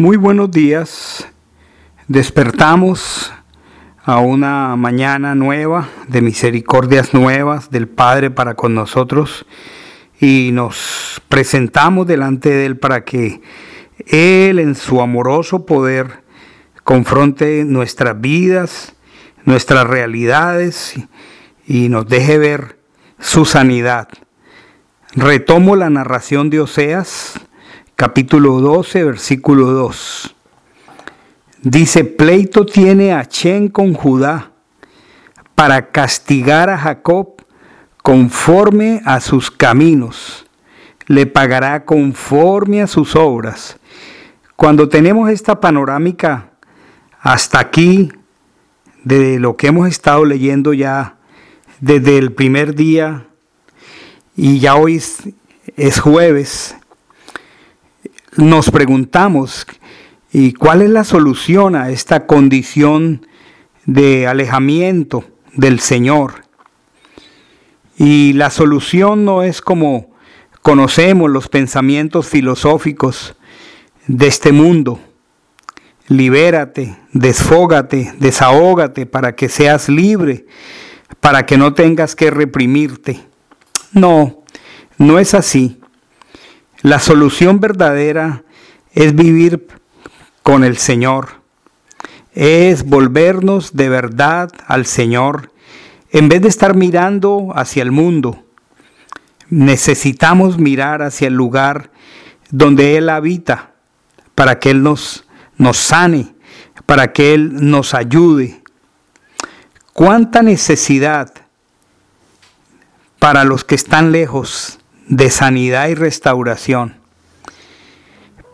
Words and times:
Muy 0.00 0.16
buenos 0.16 0.52
días. 0.52 1.26
Despertamos 2.06 3.32
a 4.04 4.20
una 4.20 4.76
mañana 4.76 5.34
nueva 5.34 5.88
de 6.06 6.22
misericordias 6.22 7.14
nuevas 7.14 7.72
del 7.72 7.88
Padre 7.88 8.30
para 8.30 8.54
con 8.54 8.76
nosotros 8.76 9.44
y 10.20 10.50
nos 10.52 11.20
presentamos 11.28 12.06
delante 12.06 12.48
de 12.48 12.66
Él 12.66 12.76
para 12.78 13.04
que 13.04 13.42
Él 14.06 14.60
en 14.60 14.76
su 14.76 15.00
amoroso 15.00 15.66
poder 15.66 16.22
confronte 16.84 17.64
nuestras 17.64 18.20
vidas, 18.20 18.94
nuestras 19.46 19.84
realidades 19.84 20.94
y 21.66 21.88
nos 21.88 22.06
deje 22.06 22.38
ver 22.38 22.78
su 23.18 23.44
sanidad. 23.44 24.06
Retomo 25.16 25.74
la 25.74 25.90
narración 25.90 26.50
de 26.50 26.60
Oseas 26.60 27.40
capítulo 27.98 28.60
12, 28.60 29.02
versículo 29.02 29.72
2. 29.72 30.32
Dice, 31.62 32.04
pleito 32.04 32.64
tiene 32.64 33.12
a 33.12 33.26
Chen 33.26 33.66
con 33.66 33.92
Judá 33.92 34.52
para 35.56 35.90
castigar 35.90 36.70
a 36.70 36.78
Jacob 36.78 37.42
conforme 38.04 39.02
a 39.04 39.18
sus 39.18 39.50
caminos. 39.50 40.46
Le 41.06 41.26
pagará 41.26 41.84
conforme 41.84 42.82
a 42.82 42.86
sus 42.86 43.16
obras. 43.16 43.80
Cuando 44.54 44.88
tenemos 44.88 45.28
esta 45.28 45.58
panorámica 45.58 46.52
hasta 47.20 47.58
aquí 47.58 48.12
de 49.02 49.40
lo 49.40 49.56
que 49.56 49.66
hemos 49.66 49.88
estado 49.88 50.24
leyendo 50.24 50.72
ya 50.72 51.16
desde 51.80 52.16
el 52.18 52.32
primer 52.32 52.76
día 52.76 53.26
y 54.36 54.60
ya 54.60 54.76
hoy 54.76 55.02
es 55.76 55.98
jueves, 55.98 56.77
nos 58.38 58.70
preguntamos, 58.70 59.66
¿y 60.32 60.52
cuál 60.52 60.82
es 60.82 60.90
la 60.90 61.02
solución 61.02 61.74
a 61.74 61.90
esta 61.90 62.24
condición 62.26 63.26
de 63.84 64.28
alejamiento 64.28 65.24
del 65.54 65.80
Señor? 65.80 66.44
Y 67.96 68.34
la 68.34 68.50
solución 68.50 69.24
no 69.24 69.42
es 69.42 69.60
como 69.60 70.12
conocemos 70.62 71.28
los 71.28 71.48
pensamientos 71.48 72.28
filosóficos 72.28 73.34
de 74.06 74.28
este 74.28 74.52
mundo. 74.52 75.00
Libérate, 76.06 76.96
desfógate, 77.12 78.14
desahógate 78.20 79.04
para 79.04 79.34
que 79.34 79.48
seas 79.48 79.88
libre, 79.88 80.46
para 81.18 81.44
que 81.44 81.58
no 81.58 81.74
tengas 81.74 82.14
que 82.14 82.30
reprimirte. 82.30 83.20
No, 83.92 84.44
no 84.96 85.18
es 85.18 85.34
así. 85.34 85.77
La 86.82 87.00
solución 87.00 87.58
verdadera 87.58 88.44
es 88.92 89.16
vivir 89.16 89.66
con 90.44 90.62
el 90.62 90.76
Señor, 90.76 91.42
es 92.34 92.84
volvernos 92.84 93.74
de 93.74 93.88
verdad 93.88 94.52
al 94.68 94.86
Señor 94.86 95.50
en 96.12 96.28
vez 96.28 96.40
de 96.40 96.48
estar 96.48 96.76
mirando 96.76 97.48
hacia 97.56 97.82
el 97.82 97.90
mundo. 97.90 98.44
Necesitamos 99.50 100.58
mirar 100.58 101.02
hacia 101.02 101.26
el 101.26 101.34
lugar 101.34 101.90
donde 102.50 102.96
Él 102.96 103.08
habita 103.08 103.72
para 104.36 104.60
que 104.60 104.70
Él 104.70 104.84
nos, 104.84 105.26
nos 105.56 105.78
sane, 105.78 106.32
para 106.86 107.12
que 107.12 107.34
Él 107.34 107.70
nos 107.70 107.92
ayude. 107.92 108.62
¿Cuánta 109.92 110.42
necesidad 110.42 111.32
para 113.18 113.42
los 113.42 113.64
que 113.64 113.74
están 113.74 114.12
lejos 114.12 114.77
de 115.08 115.30
sanidad 115.30 115.88
y 115.88 115.94
restauración. 115.94 116.96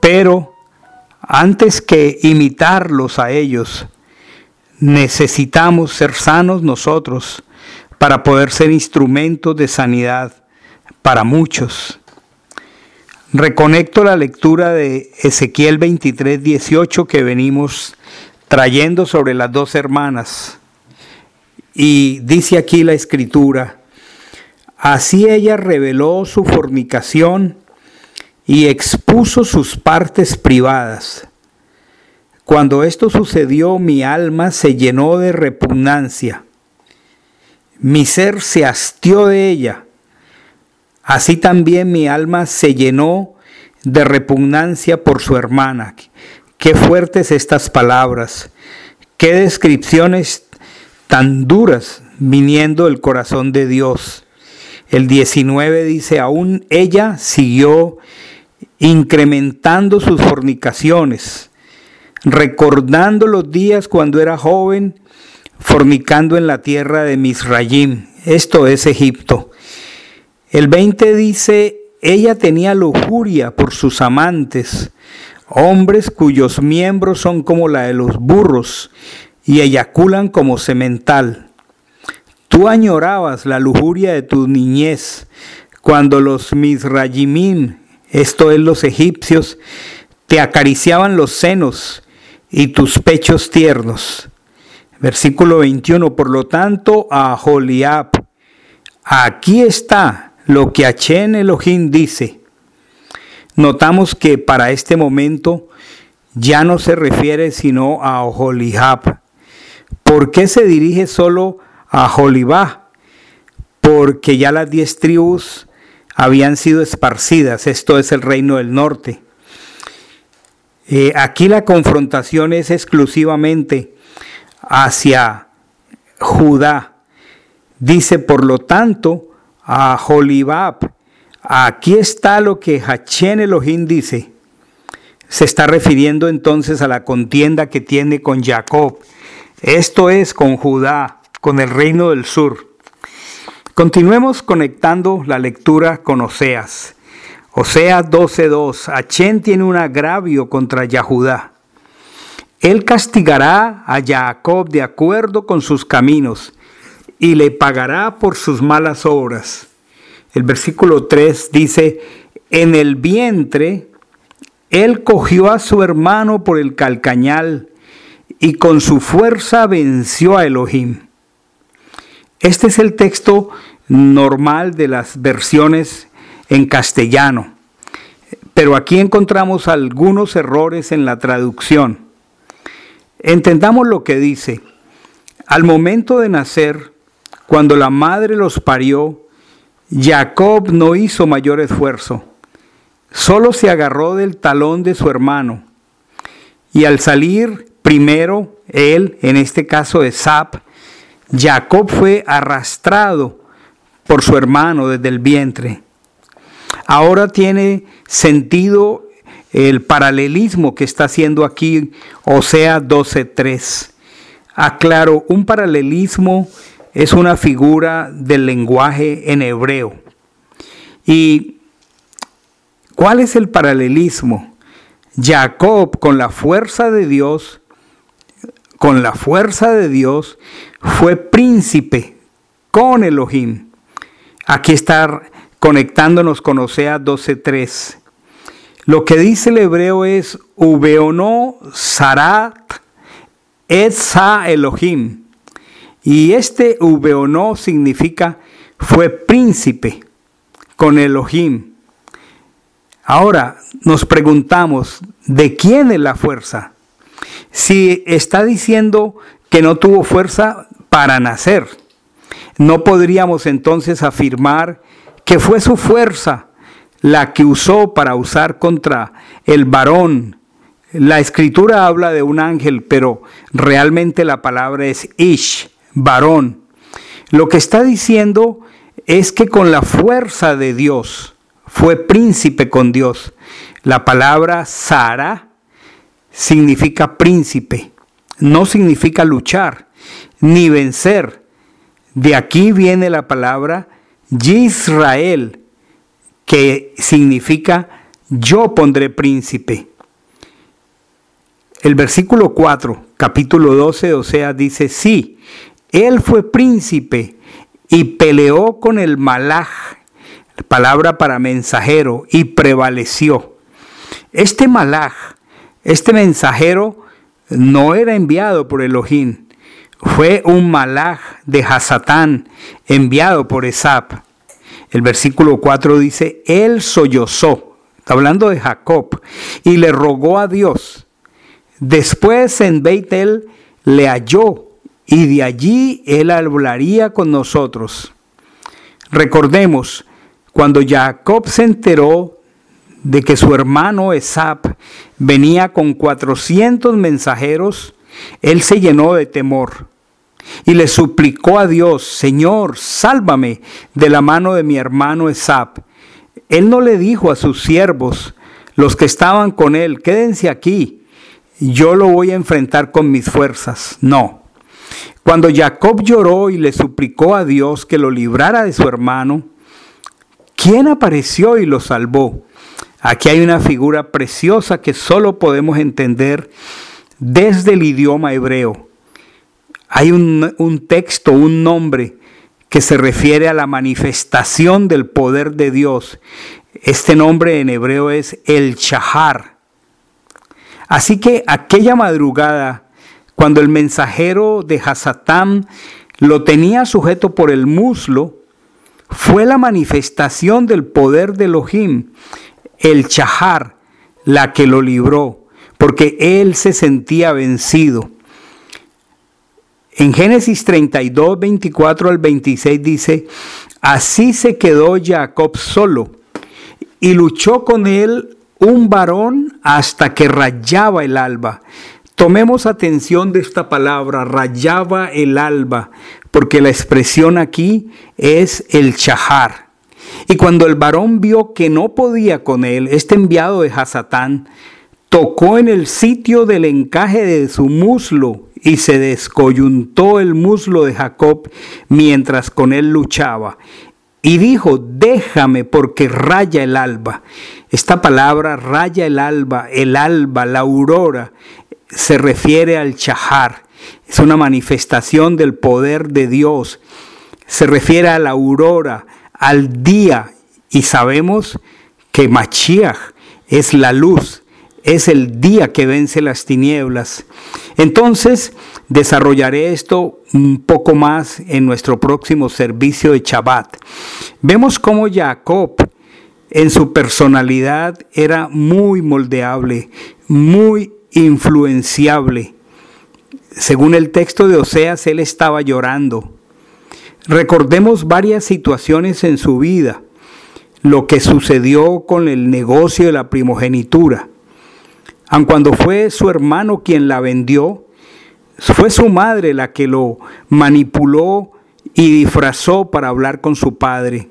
Pero 0.01 0.55
antes 1.21 1.81
que 1.81 2.19
imitarlos 2.23 3.19
a 3.19 3.31
ellos, 3.31 3.87
necesitamos 4.79 5.93
ser 5.93 6.15
sanos 6.15 6.63
nosotros 6.63 7.43
para 7.99 8.23
poder 8.23 8.51
ser 8.51 8.71
instrumentos 8.71 9.57
de 9.57 9.69
sanidad 9.69 10.33
para 11.03 11.25
muchos. 11.25 12.01
Reconecto 13.33 14.05
la 14.05 14.17
lectura 14.17 14.73
de 14.73 15.11
Ezequiel 15.23 15.79
23, 15.79 16.43
18 16.43 17.07
que 17.07 17.23
venimos 17.23 17.97
trayendo 18.49 19.07
sobre 19.07 19.35
las 19.35 19.51
dos 19.51 19.75
hermanas. 19.75 20.59
Y 21.75 22.21
dice 22.21 22.59
aquí 22.59 22.85
la 22.85 22.93
escritura, 22.93 23.81
Así 24.77 25.29
ella 25.29 25.57
reveló 25.57 26.25
su 26.25 26.45
fornicación 26.45 27.57
y 28.47 28.67
expuso 28.67 29.45
sus 29.45 29.77
partes 29.77 30.37
privadas. 30.37 31.29
Cuando 32.45 32.85
esto 32.85 33.09
sucedió, 33.09 33.79
mi 33.79 34.03
alma 34.03 34.51
se 34.51 34.77
llenó 34.77 35.17
de 35.19 35.33
repugnancia. 35.33 36.45
Mi 37.79 38.05
ser 38.05 38.43
se 38.43 38.67
hastió 38.67 39.27
de 39.27 39.49
ella. 39.49 39.85
Así 41.03 41.37
también 41.37 41.91
mi 41.91 42.07
alma 42.07 42.47
se 42.47 42.75
llenó 42.75 43.35
de 43.83 44.05
repugnancia 44.05 45.03
por 45.03 45.23
su 45.23 45.37
hermana. 45.37 45.95
Qué 46.59 46.75
fuertes 46.75 47.31
estas 47.31 47.71
palabras. 47.71 48.51
Qué 49.17 49.35
descripciones 49.35 50.47
tan 51.09 51.47
duras 51.47 52.03
viniendo 52.19 52.85
del 52.85 53.01
corazón 53.01 53.53
de 53.53 53.67
Dios. 53.67 54.24
El 54.95 55.09
19 55.09 55.83
dice, 55.83 56.21
aún 56.21 56.67
ella 56.71 57.19
siguió 57.19 57.97
incrementando 58.79 59.99
sus 59.99 60.23
fornicaciones, 60.23 61.51
recordando 62.23 63.27
los 63.27 63.51
días 63.51 63.89
cuando 63.89 64.21
era 64.21 64.37
joven, 64.39 65.01
fornicando 65.59 66.37
en 66.37 66.47
la 66.47 66.63
tierra 66.63 67.03
de 67.03 67.17
Misrayim. 67.17 68.07
Esto 68.25 68.69
es 68.69 68.87
Egipto. 68.87 69.51
El 70.51 70.69
20 70.69 71.17
dice, 71.17 71.77
ella 72.01 72.37
tenía 72.37 72.77
lujuria 72.77 73.57
por 73.57 73.75
sus 73.75 74.01
amantes, 74.01 74.93
hombres 75.49 76.09
cuyos 76.09 76.63
miembros 76.63 77.21
son 77.21 77.43
como 77.43 77.67
la 77.67 77.83
de 77.83 77.95
los 77.95 78.19
burros 78.19 78.93
y 79.45 79.61
eyaculan 79.61 80.29
como 80.29 80.57
semental. 80.57 81.44
Tú 82.55 82.69
añorabas 82.69 83.47
la 83.47 83.59
lujuria 83.59 84.13
de 84.13 84.23
tu 84.23 84.47
niñez 84.47 85.27
cuando 85.81 86.21
los 86.21 86.55
misrayimín, 86.55 87.81
esto 88.11 88.53
es 88.53 88.61
los 88.61 88.85
egipcios, 88.85 89.59
te 90.29 90.39
acariciaban 90.39 91.17
los 91.17 91.33
senos 91.33 92.05
y 92.49 92.69
tus 92.69 93.01
pechos 93.01 93.51
tiernos. 93.51 94.29
Versículo 95.01 95.59
21, 95.59 96.15
por 96.15 96.31
lo 96.31 96.47
tanto, 96.47 97.09
a 97.11 97.37
Joliab, 97.37 98.11
aquí 99.03 99.63
está 99.63 100.35
lo 100.47 100.73
que 100.73 100.87
Achen 100.87 101.35
Elohim 101.35 101.91
dice. 101.91 102.41
Notamos 103.57 104.15
que 104.15 104.39
para 104.39 104.71
este 104.71 104.97
momento 104.97 105.71
ya 106.35 106.63
no 106.63 106.79
se 106.79 106.95
refiere 106.95 107.51
sino 107.51 107.99
a 108.01 108.23
Joliab. 108.31 109.19
¿Por 110.05 110.31
qué 110.31 110.47
se 110.47 110.65
dirige 110.65 111.09
solo 111.09 111.59
a 111.59 111.65
Jolibá, 112.09 112.89
porque 113.81 114.37
ya 114.37 114.51
las 114.51 114.69
diez 114.69 114.99
tribus 114.99 115.69
habían 116.17 116.57
sido 116.57 116.83
esparcidas, 116.83 117.67
esto 117.67 117.99
es 117.99 118.13
el 118.13 118.23
reino 118.23 118.57
del 118.57 118.73
norte. 118.73 119.23
Eh, 120.87 121.13
aquí 121.15 121.49
la 121.49 121.65
confrontación 121.65 122.53
es 122.53 122.71
exclusivamente 122.71 123.95
hacia 124.61 125.49
Judá. 126.19 126.95
Dice, 127.79 128.19
por 128.19 128.45
lo 128.45 128.59
tanto, 128.59 129.31
a 129.63 129.97
Jolibab, 129.97 130.93
aquí 131.43 131.95
está 131.95 132.41
lo 132.41 132.61
que 132.61 132.83
Hachén 132.85 133.41
Elohim 133.41 133.87
dice. 133.87 134.33
Se 135.29 135.45
está 135.45 135.67
refiriendo 135.67 136.29
entonces 136.29 136.83
a 136.83 136.89
la 136.89 137.05
contienda 137.05 137.69
que 137.69 137.81
tiene 137.81 138.21
con 138.21 138.43
Jacob. 138.43 138.99
Esto 139.63 140.11
es 140.11 140.35
con 140.35 140.57
Judá 140.57 141.21
con 141.45 141.61
el 141.61 141.69
reino 141.69 142.09
del 142.09 142.25
sur. 142.25 142.69
Continuemos 143.75 144.43
conectando 144.43 145.23
la 145.27 145.39
lectura 145.39 145.99
con 145.99 146.23
Oseas. 146.23 146.95
Oseas 147.53 148.07
12.2. 148.09 148.91
Achén 148.91 149.43
tiene 149.43 149.63
un 149.63 149.77
agravio 149.77 150.49
contra 150.49 150.87
Yahudá. 150.87 151.53
Él 152.61 152.87
castigará 152.87 153.85
a 153.87 154.01
Jacob 154.03 154.71
de 154.71 154.81
acuerdo 154.81 155.45
con 155.45 155.61
sus 155.61 155.85
caminos 155.85 156.55
y 157.19 157.35
le 157.35 157.51
pagará 157.51 158.19
por 158.19 158.37
sus 158.37 158.63
malas 158.63 159.05
obras. 159.05 159.67
El 160.33 160.45
versículo 160.45 161.05
3 161.09 161.51
dice, 161.53 162.01
en 162.49 162.75
el 162.75 162.97
vientre 162.97 163.91
él 164.71 165.05
cogió 165.05 165.51
a 165.51 165.59
su 165.59 165.83
hermano 165.83 166.43
por 166.43 166.59
el 166.59 166.75
calcañal 166.75 167.69
y 168.39 168.55
con 168.55 168.81
su 168.81 168.99
fuerza 168.99 169.67
venció 169.67 170.39
a 170.39 170.47
Elohim. 170.47 171.04
Este 172.45 172.67
es 172.67 172.79
el 172.79 172.93
texto 172.93 173.49
normal 173.89 174.75
de 174.75 174.87
las 174.87 175.23
versiones 175.23 176.09
en 176.51 176.67
castellano. 176.67 177.55
pero 178.53 178.77
aquí 178.77 179.01
encontramos 179.01 179.67
algunos 179.67 180.37
errores 180.37 180.93
en 180.93 181.07
la 181.07 181.19
traducción. 181.19 182.01
Entendamos 183.19 183.89
lo 183.89 184.05
que 184.05 184.17
dice. 184.17 184.61
Al 185.47 185.65
momento 185.65 186.19
de 186.19 186.29
nacer, 186.29 186.93
cuando 187.47 187.77
la 187.77 187.89
madre 187.89 188.37
los 188.37 188.61
parió, 188.61 189.23
Jacob 189.91 190.71
no 190.71 190.97
hizo 190.97 191.27
mayor 191.27 191.61
esfuerzo, 191.61 192.25
solo 193.11 193.55
se 193.55 193.71
agarró 193.71 194.17
del 194.17 194.37
talón 194.37 194.83
de 194.83 194.95
su 194.95 195.09
hermano. 195.09 195.65
Y 196.75 196.85
al 196.85 197.01
salir 197.01 197.73
primero, 197.81 198.61
él, 198.69 199.19
en 199.23 199.39
este 199.39 199.67
caso 199.67 200.03
Esap, 200.03 200.57
Jacob 201.33 201.91
fue 201.91 202.25
arrastrado 202.27 203.41
por 204.07 204.23
su 204.23 204.37
hermano 204.37 204.89
desde 204.89 205.09
el 205.09 205.19
vientre. 205.19 205.83
Ahora 206.87 207.29
tiene 207.29 207.85
sentido 208.07 209.09
el 209.53 209.83
paralelismo 209.83 210.75
que 210.75 210.85
está 210.85 211.05
haciendo 211.05 211.45
aquí 211.45 211.93
Osea 212.25 212.81
12.3. 212.81 213.91
Aclaro, 214.55 215.25
un 215.29 215.45
paralelismo 215.45 216.49
es 216.93 217.13
una 217.13 217.37
figura 217.37 218.11
del 218.13 218.47
lenguaje 218.47 219.33
en 219.33 219.43
hebreo. 219.43 219.95
¿Y 221.07 221.59
cuál 222.95 223.21
es 223.21 223.37
el 223.37 223.49
paralelismo? 223.49 224.55
Jacob 225.21 225.99
con 225.99 226.19
la 226.19 226.29
fuerza 226.29 226.91
de 226.91 227.07
Dios, 227.07 227.61
con 228.79 229.03
la 229.03 229.13
fuerza 229.13 229.73
de 229.73 229.89
Dios, 229.89 230.39
fue 230.81 231.17
príncipe 231.17 232.17
con 232.71 233.05
Elohim. 233.05 233.71
Aquí 234.47 234.73
está 234.73 235.23
conectándonos 235.59 236.43
con 236.43 236.59
Osea 236.59 236.99
12.3. 236.99 237.97
Lo 238.85 239.05
que 239.05 239.17
dice 239.17 239.51
el 239.51 239.59
hebreo 239.59 240.05
es 240.05 240.39
Ubeono 240.57 241.57
Sarat 241.73 242.75
Etza 243.69 244.51
Elohim. 244.51 245.25
Y 246.03 246.33
este 246.33 246.77
Ubeono 246.81 247.57
significa 247.57 248.39
fue 248.79 249.09
príncipe 249.09 250.01
con 250.77 250.99
Elohim. 250.99 251.73
Ahora 253.05 253.57
nos 253.83 254.05
preguntamos, 254.05 255.01
¿de 255.27 255.57
quién 255.57 255.91
es 255.91 256.01
la 256.01 256.15
fuerza? 256.15 256.74
Si 257.55 258.03
está 258.09 258.45
diciendo 258.45 259.15
que 259.49 259.63
no 259.63 259.77
tuvo 259.77 260.03
fuerza 260.03 260.67
para 260.89 261.21
nacer, 261.21 261.69
no 262.59 262.83
podríamos 262.83 263.47
entonces 263.47 264.03
afirmar 264.03 264.83
que 265.25 265.39
fue 265.39 265.61
su 265.61 265.77
fuerza 265.77 266.49
la 267.01 267.33
que 267.33 267.45
usó 267.45 267.95
para 267.95 268.17
usar 268.17 268.59
contra 268.59 269.13
el 269.45 269.67
varón. 269.67 270.41
La 270.91 271.21
escritura 271.21 271.87
habla 271.87 272.11
de 272.11 272.25
un 272.25 272.41
ángel, 272.41 272.83
pero 272.83 273.23
realmente 273.53 274.25
la 274.25 274.43
palabra 274.43 274.87
es 274.87 275.09
ish, 275.17 275.71
varón. 275.93 276.63
Lo 277.31 277.49
que 277.49 277.59
está 277.59 277.85
diciendo 277.85 278.63
es 279.07 279.31
que 279.31 279.47
con 279.47 279.71
la 279.71 279.83
fuerza 279.83 280.57
de 280.57 280.75
Dios 280.75 281.37
fue 281.69 281.95
príncipe 281.95 282.69
con 282.69 282.91
Dios. 282.91 283.33
La 283.85 284.05
palabra 284.05 284.65
Sara 284.65 285.44
significa 286.35 287.17
príncipe, 287.17 287.93
no 288.41 288.67
significa 288.67 289.25
luchar 289.25 289.89
ni 290.41 290.69
vencer. 290.69 291.45
De 292.15 292.35
aquí 292.35 292.73
viene 292.73 293.09
la 293.09 293.29
palabra 293.29 293.89
Yisrael, 294.31 295.61
que 296.45 296.93
significa 296.99 297.89
yo 298.29 298.75
pondré 298.75 299.11
príncipe. 299.11 299.89
El 301.83 301.95
versículo 301.95 302.55
4, 302.55 303.05
capítulo 303.17 303.75
12 303.75 304.15
o 304.15 304.23
sea, 304.25 304.53
dice, 304.53 304.89
sí, 304.89 305.39
él 305.93 306.21
fue 306.21 306.51
príncipe 306.51 307.37
y 307.89 308.05
peleó 308.05 308.81
con 308.81 308.99
el 308.99 309.19
malaj, 309.19 309.69
palabra 310.67 311.19
para 311.19 311.39
mensajero, 311.39 312.25
y 312.31 312.45
prevaleció. 312.45 313.57
Este 314.33 314.67
malaj, 314.67 315.13
este 315.85 316.13
mensajero, 316.13 317.05
no 317.49 317.95
era 317.95 318.15
enviado 318.15 318.69
por 318.69 318.83
Elohim, 318.83 319.47
fue 320.01 320.43
un 320.45 320.71
malaj 320.71 321.21
de 321.47 321.63
Hasatán 321.63 322.49
enviado 322.87 323.49
por 323.49 323.65
Esap. 323.65 324.13
El 324.91 325.03
versículo 325.03 325.59
4 325.61 325.99
dice, 325.99 326.43
él 326.47 326.83
sollozó, 326.83 327.77
está 327.99 328.15
hablando 328.15 328.51
de 328.51 328.61
Jacob, 328.61 329.21
y 329.63 329.77
le 329.77 329.93
rogó 329.93 330.39
a 330.39 330.49
Dios. 330.49 331.07
Después 331.81 332.61
en 332.61 332.83
Beitel 332.83 333.49
le 333.85 334.09
halló 334.09 334.69
y 335.07 335.27
de 335.27 335.43
allí 335.43 336.03
Él 336.07 336.31
hablaría 336.31 337.11
con 337.11 337.31
nosotros. 337.31 338.13
Recordemos, 339.11 340.05
cuando 340.53 340.81
Jacob 340.87 341.49
se 341.49 341.65
enteró 341.65 342.34
de 343.05 343.23
que 343.23 343.37
su 343.37 343.55
hermano 343.55 344.13
Esap 344.13 344.67
venía 345.19 345.73
con 345.73 345.95
400 345.95 346.97
mensajeros, 346.97 347.95
él 348.43 348.63
se 348.63 348.81
llenó 348.81 349.15
de 349.15 349.27
temor 349.27 349.89
y 350.65 350.75
le 350.75 350.89
suplicó 350.89 351.59
a 351.59 351.67
Dios, 351.67 352.03
Señor, 352.05 352.77
sálvame 352.77 353.61
de 353.95 354.11
la 354.11 354.21
mano 354.21 354.55
de 354.55 354.63
mi 354.63 354.77
hermano 354.77 355.29
Esap. 355.29 355.79
Él 356.49 356.69
no 356.69 356.81
le 356.81 356.99
dijo 356.99 357.31
a 357.31 357.37
sus 357.37 357.63
siervos, 357.63 358.35
los 358.75 358.97
que 358.97 359.05
estaban 359.05 359.53
con 359.53 359.77
él, 359.77 360.03
quédense 360.03 360.49
aquí, 360.49 361.03
yo 361.61 361.95
lo 361.95 362.09
voy 362.09 362.33
a 362.33 362.35
enfrentar 362.35 362.91
con 362.91 363.11
mis 363.11 363.31
fuerzas. 363.31 363.99
No, 364.01 364.43
cuando 365.23 365.49
Jacob 365.55 366.03
lloró 366.03 366.51
y 366.51 366.59
le 366.59 366.73
suplicó 366.73 367.35
a 367.35 367.45
Dios 367.45 367.87
que 367.87 367.99
lo 367.99 368.11
librara 368.11 368.65
de 368.65 368.73
su 368.73 368.89
hermano, 368.89 369.43
¿quién 370.57 370.89
apareció 370.89 371.59
y 371.59 371.67
lo 371.67 371.81
salvó? 371.81 372.45
Aquí 373.07 373.29
hay 373.29 373.43
una 373.43 373.61
figura 373.61 374.13
preciosa 374.13 374.81
que 374.81 374.95
solo 374.95 375.39
podemos 375.39 375.77
entender 375.77 376.49
desde 377.19 377.75
el 377.75 377.83
idioma 377.83 378.33
hebreo. 378.33 378.89
Hay 379.91 380.11
un, 380.11 380.87
texto, 380.89 381.33
un 381.33 381.63
nombre 381.63 382.17
que 382.71 382.81
se 382.81 382.97
refiere 382.97 383.47
a 383.47 383.53
la 383.53 383.67
manifestación 383.67 384.89
del 384.89 385.05
poder 385.05 385.53
de 385.53 385.71
Dios. 385.71 386.19
Este 386.83 387.15
nombre 387.15 387.61
en 387.61 387.69
hebreo 387.69 388.11
es 388.11 388.39
el 388.47 388.75
Chahar. 388.77 389.59
Así 390.89 391.21
que 391.21 391.45
aquella 391.47 391.97
madrugada 391.97 392.89
cuando 393.35 393.61
el 393.61 393.69
mensajero 393.69 394.63
de 394.63 394.81
Hasatán 394.83 395.67
lo 396.21 396.43
tenía 396.43 396.87
sujeto 396.87 397.35
por 397.35 397.51
el 397.51 397.67
muslo, 397.67 398.45
fue 399.11 399.45
la 399.45 399.59
manifestación 399.59 400.65
del 400.65 400.87
poder 400.87 401.35
de 401.35 401.45
Elohim, 401.45 402.13
el 402.85 403.09
Chahar, 403.09 403.77
la 404.25 404.53
que 404.53 404.67
lo 404.67 404.83
libró, 404.83 405.47
porque 405.79 406.17
él 406.21 406.55
se 406.55 406.73
sentía 406.73 407.33
vencido. 407.33 408.11
En 409.97 410.13
Génesis 410.13 410.65
32, 410.65 411.39
24 411.39 412.11
al 412.11 412.19
26 412.19 412.83
dice, 412.83 413.27
así 413.81 414.33
se 414.33 414.59
quedó 414.59 414.97
Jacob 415.03 415.57
solo 415.57 416.11
y 417.01 417.15
luchó 417.15 417.65
con 417.65 417.87
él 417.87 418.37
un 418.59 418.89
varón 418.89 419.61
hasta 419.63 420.15
que 420.15 420.29
rayaba 420.29 421.05
el 421.05 421.17
alba. 421.17 421.63
Tomemos 422.17 422.67
atención 422.67 423.33
de 423.33 423.41
esta 423.41 423.69
palabra, 423.69 424.25
rayaba 424.25 425.09
el 425.09 425.39
alba, 425.39 425.91
porque 426.31 426.61
la 426.61 426.69
expresión 426.69 427.39
aquí 427.39 427.91
es 428.17 428.65
el 428.71 428.97
chahar. 428.97 429.64
Y 430.29 430.37
cuando 430.37 430.67
el 430.67 430.75
varón 430.75 431.21
vio 431.21 431.53
que 431.53 431.69
no 431.71 431.95
podía 431.95 432.45
con 432.45 432.65
él, 432.65 432.89
este 432.91 433.15
enviado 433.15 433.63
de 433.63 433.71
Hasatán, 433.71 434.49
tocó 435.09 435.59
en 435.59 435.69
el 435.69 435.87
sitio 435.87 436.47
del 436.47 436.65
encaje 436.65 437.25
de 437.25 437.49
su 437.49 437.69
muslo 437.69 438.49
y 438.63 438.79
se 438.79 438.99
descoyuntó 438.99 440.21
el 440.21 440.35
muslo 440.35 440.85
de 440.85 440.95
Jacob 440.95 441.51
mientras 441.89 442.51
con 442.51 442.73
él 442.73 442.91
luchaba. 442.91 443.59
Y 444.23 444.39
dijo, 444.39 444.79
déjame 444.79 445.65
porque 445.65 446.09
raya 446.09 446.63
el 446.63 446.79
alba. 446.79 447.23
Esta 447.71 448.01
palabra 448.01 448.57
raya 448.57 449.05
el 449.05 449.19
alba, 449.19 449.69
el 449.71 449.97
alba, 449.97 450.47
la 450.47 450.61
aurora, 450.61 451.33
se 451.89 452.19
refiere 452.19 452.79
al 452.79 452.97
Chahar, 452.97 453.63
es 454.09 454.19
una 454.19 454.37
manifestación 454.37 455.37
del 455.37 455.55
poder 455.55 456.09
de 456.09 456.27
Dios, 456.27 456.81
se 457.47 457.67
refiere 457.67 458.09
a 458.09 458.19
la 458.19 458.31
aurora, 458.31 459.07
al 459.35 459.83
día, 459.83 460.33
y 460.71 460.83
sabemos 460.83 461.59
que 462.13 462.29
Machiach 462.29 462.97
es 463.49 463.75
la 463.75 463.93
luz, 463.93 464.43
es 464.85 465.09
el 465.09 465.41
día 465.41 465.73
que 465.73 465.87
vence 465.87 466.21
las 466.21 466.45
tinieblas. 466.45 467.25
Entonces, 467.77 468.53
desarrollaré 468.89 469.73
esto 469.73 470.21
un 470.33 470.63
poco 470.63 470.95
más 470.95 471.41
en 471.41 471.67
nuestro 471.67 471.99
próximo 471.99 472.49
servicio 472.49 473.13
de 473.13 473.21
Shabbat. 473.21 473.77
Vemos 474.43 474.79
cómo 474.79 475.07
Jacob 475.11 475.75
en 476.51 476.71
su 476.71 476.93
personalidad 476.93 477.99
era 478.13 478.49
muy 478.49 479.03
moldeable, 479.03 479.91
muy 480.29 480.93
influenciable. 481.13 482.55
Según 483.51 483.95
el 483.95 484.11
texto 484.11 484.49
de 484.49 484.57
Oseas, 484.57 485.07
él 485.07 485.19
estaba 485.19 485.63
llorando. 485.63 486.34
Recordemos 487.27 488.07
varias 488.07 488.45
situaciones 488.45 489.25
en 489.25 489.39
su 489.39 489.59
vida, 489.59 490.03
lo 490.83 491.07
que 491.07 491.21
sucedió 491.21 492.05
con 492.07 492.29
el 492.29 492.51
negocio 492.51 493.07
de 493.07 493.13
la 493.13 493.31
primogenitura. 493.31 494.29
Aun 495.31 495.47
cuando 495.47 495.73
fue 495.73 496.11
su 496.11 496.29
hermano 496.29 496.83
quien 496.85 497.09
la 497.09 497.21
vendió, 497.21 497.87
fue 498.59 498.91
su 498.91 499.09
madre 499.09 499.55
la 499.55 499.73
que 499.73 499.87
lo 499.87 500.19
manipuló 500.51 501.51
y 501.95 502.11
disfrazó 502.11 502.91
para 502.91 503.09
hablar 503.09 503.41
con 503.41 503.57
su 503.57 503.79
padre. 503.79 504.29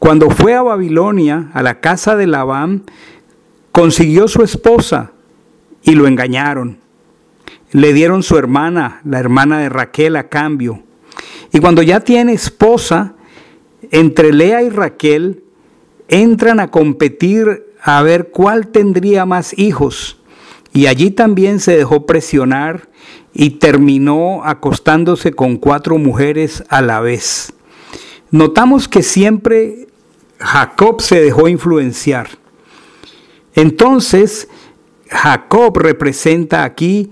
Cuando 0.00 0.30
fue 0.30 0.54
a 0.54 0.62
Babilonia, 0.62 1.50
a 1.54 1.62
la 1.62 1.80
casa 1.80 2.16
de 2.16 2.26
Labán, 2.26 2.82
consiguió 3.70 4.26
su 4.26 4.42
esposa 4.42 5.12
y 5.84 5.92
lo 5.92 6.08
engañaron. 6.08 6.78
Le 7.70 7.92
dieron 7.92 8.24
su 8.24 8.36
hermana, 8.38 9.00
la 9.04 9.20
hermana 9.20 9.60
de 9.60 9.68
Raquel, 9.68 10.16
a 10.16 10.28
cambio. 10.28 10.82
Y 11.52 11.60
cuando 11.60 11.82
ya 11.82 12.00
tiene 12.00 12.32
esposa, 12.32 13.14
entre 13.90 14.32
Lea 14.32 14.62
y 14.62 14.70
Raquel 14.70 15.44
entran 16.08 16.60
a 16.60 16.70
competir 16.70 17.66
a 17.82 18.02
ver 18.02 18.30
cuál 18.30 18.68
tendría 18.68 19.26
más 19.26 19.56
hijos. 19.58 20.18
Y 20.72 20.86
allí 20.86 21.10
también 21.10 21.60
se 21.60 21.76
dejó 21.76 22.04
presionar 22.04 22.88
y 23.32 23.50
terminó 23.50 24.44
acostándose 24.44 25.32
con 25.32 25.56
cuatro 25.56 25.98
mujeres 25.98 26.64
a 26.68 26.82
la 26.82 27.00
vez. 27.00 27.52
Notamos 28.30 28.88
que 28.88 29.02
siempre 29.02 29.86
Jacob 30.38 31.00
se 31.00 31.20
dejó 31.20 31.48
influenciar. 31.48 32.28
Entonces, 33.54 34.48
Jacob 35.08 35.78
representa 35.78 36.64
aquí 36.64 37.10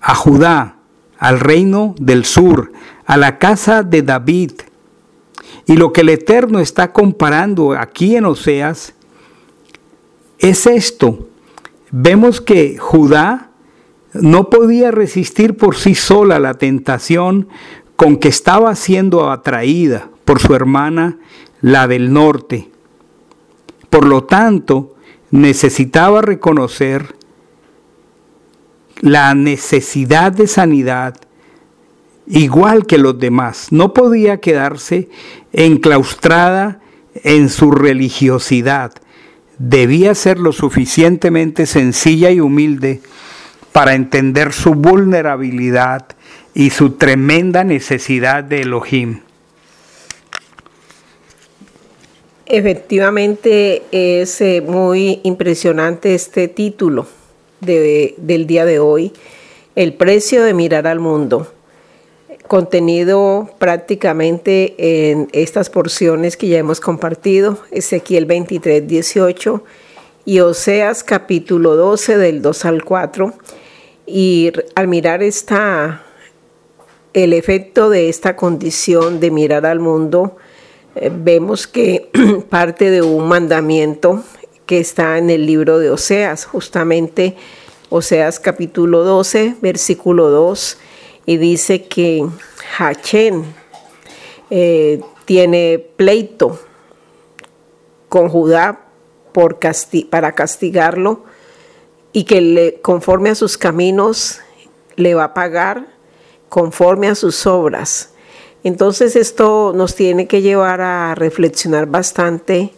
a 0.00 0.14
Judá, 0.14 0.76
al 1.22 1.38
reino 1.38 1.94
del 2.00 2.24
sur, 2.24 2.72
a 3.06 3.16
la 3.16 3.38
casa 3.38 3.84
de 3.84 4.02
David. 4.02 4.50
Y 5.66 5.76
lo 5.76 5.92
que 5.92 6.00
el 6.00 6.08
Eterno 6.08 6.58
está 6.58 6.92
comparando 6.92 7.74
aquí 7.78 8.16
en 8.16 8.24
Oseas 8.24 8.92
es 10.40 10.66
esto. 10.66 11.28
Vemos 11.92 12.40
que 12.40 12.76
Judá 12.76 13.50
no 14.14 14.50
podía 14.50 14.90
resistir 14.90 15.56
por 15.56 15.76
sí 15.76 15.94
sola 15.94 16.40
la 16.40 16.54
tentación 16.54 17.46
con 17.94 18.16
que 18.16 18.26
estaba 18.26 18.74
siendo 18.74 19.30
atraída 19.30 20.08
por 20.24 20.40
su 20.40 20.56
hermana, 20.56 21.18
la 21.60 21.86
del 21.86 22.12
norte. 22.12 22.68
Por 23.90 24.08
lo 24.08 24.24
tanto, 24.24 24.96
necesitaba 25.30 26.20
reconocer 26.20 27.14
la 29.02 29.34
necesidad 29.34 30.32
de 30.32 30.46
sanidad 30.46 31.16
igual 32.28 32.86
que 32.86 32.98
los 32.98 33.18
demás. 33.18 33.68
No 33.70 33.92
podía 33.92 34.38
quedarse 34.38 35.08
enclaustrada 35.52 36.80
en 37.24 37.50
su 37.50 37.72
religiosidad. 37.72 38.92
Debía 39.58 40.14
ser 40.14 40.38
lo 40.38 40.52
suficientemente 40.52 41.66
sencilla 41.66 42.30
y 42.30 42.40
humilde 42.40 43.02
para 43.72 43.94
entender 43.94 44.52
su 44.52 44.74
vulnerabilidad 44.74 46.06
y 46.54 46.70
su 46.70 46.92
tremenda 46.92 47.64
necesidad 47.64 48.44
de 48.44 48.62
Elohim. 48.62 49.20
Efectivamente 52.46 53.82
es 53.90 54.40
eh, 54.40 54.62
muy 54.64 55.20
impresionante 55.24 56.14
este 56.14 56.48
título 56.48 57.06
del 57.62 58.46
día 58.48 58.64
de 58.64 58.80
hoy, 58.80 59.12
El 59.76 59.94
precio 59.94 60.42
de 60.42 60.52
mirar 60.52 60.88
al 60.88 60.98
mundo, 60.98 61.46
contenido 62.48 63.48
prácticamente 63.58 64.74
en 65.08 65.28
estas 65.32 65.70
porciones 65.70 66.36
que 66.36 66.48
ya 66.48 66.58
hemos 66.58 66.80
compartido, 66.80 67.58
Ezequiel 67.70 68.26
23, 68.26 68.86
18 68.86 69.62
y 70.24 70.40
Oseas 70.40 71.04
capítulo 71.04 71.76
12 71.76 72.18
del 72.18 72.42
2 72.42 72.64
al 72.64 72.84
4 72.84 73.32
y 74.06 74.50
al 74.74 74.88
mirar 74.88 75.22
esta, 75.22 76.04
el 77.14 77.32
efecto 77.32 77.90
de 77.90 78.08
esta 78.08 78.34
condición 78.34 79.20
de 79.20 79.30
mirar 79.30 79.66
al 79.66 79.78
mundo, 79.78 80.36
eh, 80.96 81.12
vemos 81.14 81.68
que 81.68 82.10
parte 82.50 82.90
de 82.90 83.02
un 83.02 83.28
mandamiento 83.28 84.24
que 84.72 84.80
está 84.80 85.18
en 85.18 85.28
el 85.28 85.44
libro 85.44 85.78
de 85.78 85.90
Oseas, 85.90 86.46
justamente 86.46 87.36
Oseas 87.90 88.40
capítulo 88.40 89.04
12, 89.04 89.56
versículo 89.60 90.30
2, 90.30 90.78
y 91.26 91.36
dice 91.36 91.84
que 91.88 92.26
Hachén 92.78 93.44
eh, 94.48 95.02
tiene 95.26 95.78
pleito 95.78 96.58
con 98.08 98.30
Judá 98.30 98.86
por 99.32 99.58
para 100.08 100.32
castigarlo 100.32 101.24
y 102.14 102.24
que 102.24 102.40
le, 102.40 102.80
conforme 102.80 103.28
a 103.28 103.34
sus 103.34 103.58
caminos 103.58 104.40
le 104.96 105.14
va 105.14 105.24
a 105.24 105.34
pagar 105.34 105.86
conforme 106.48 107.08
a 107.08 107.14
sus 107.14 107.46
obras. 107.46 108.14
Entonces 108.64 109.16
esto 109.16 109.74
nos 109.76 109.94
tiene 109.94 110.26
que 110.26 110.40
llevar 110.40 110.80
a 110.80 111.14
reflexionar 111.14 111.84
bastante 111.88 112.72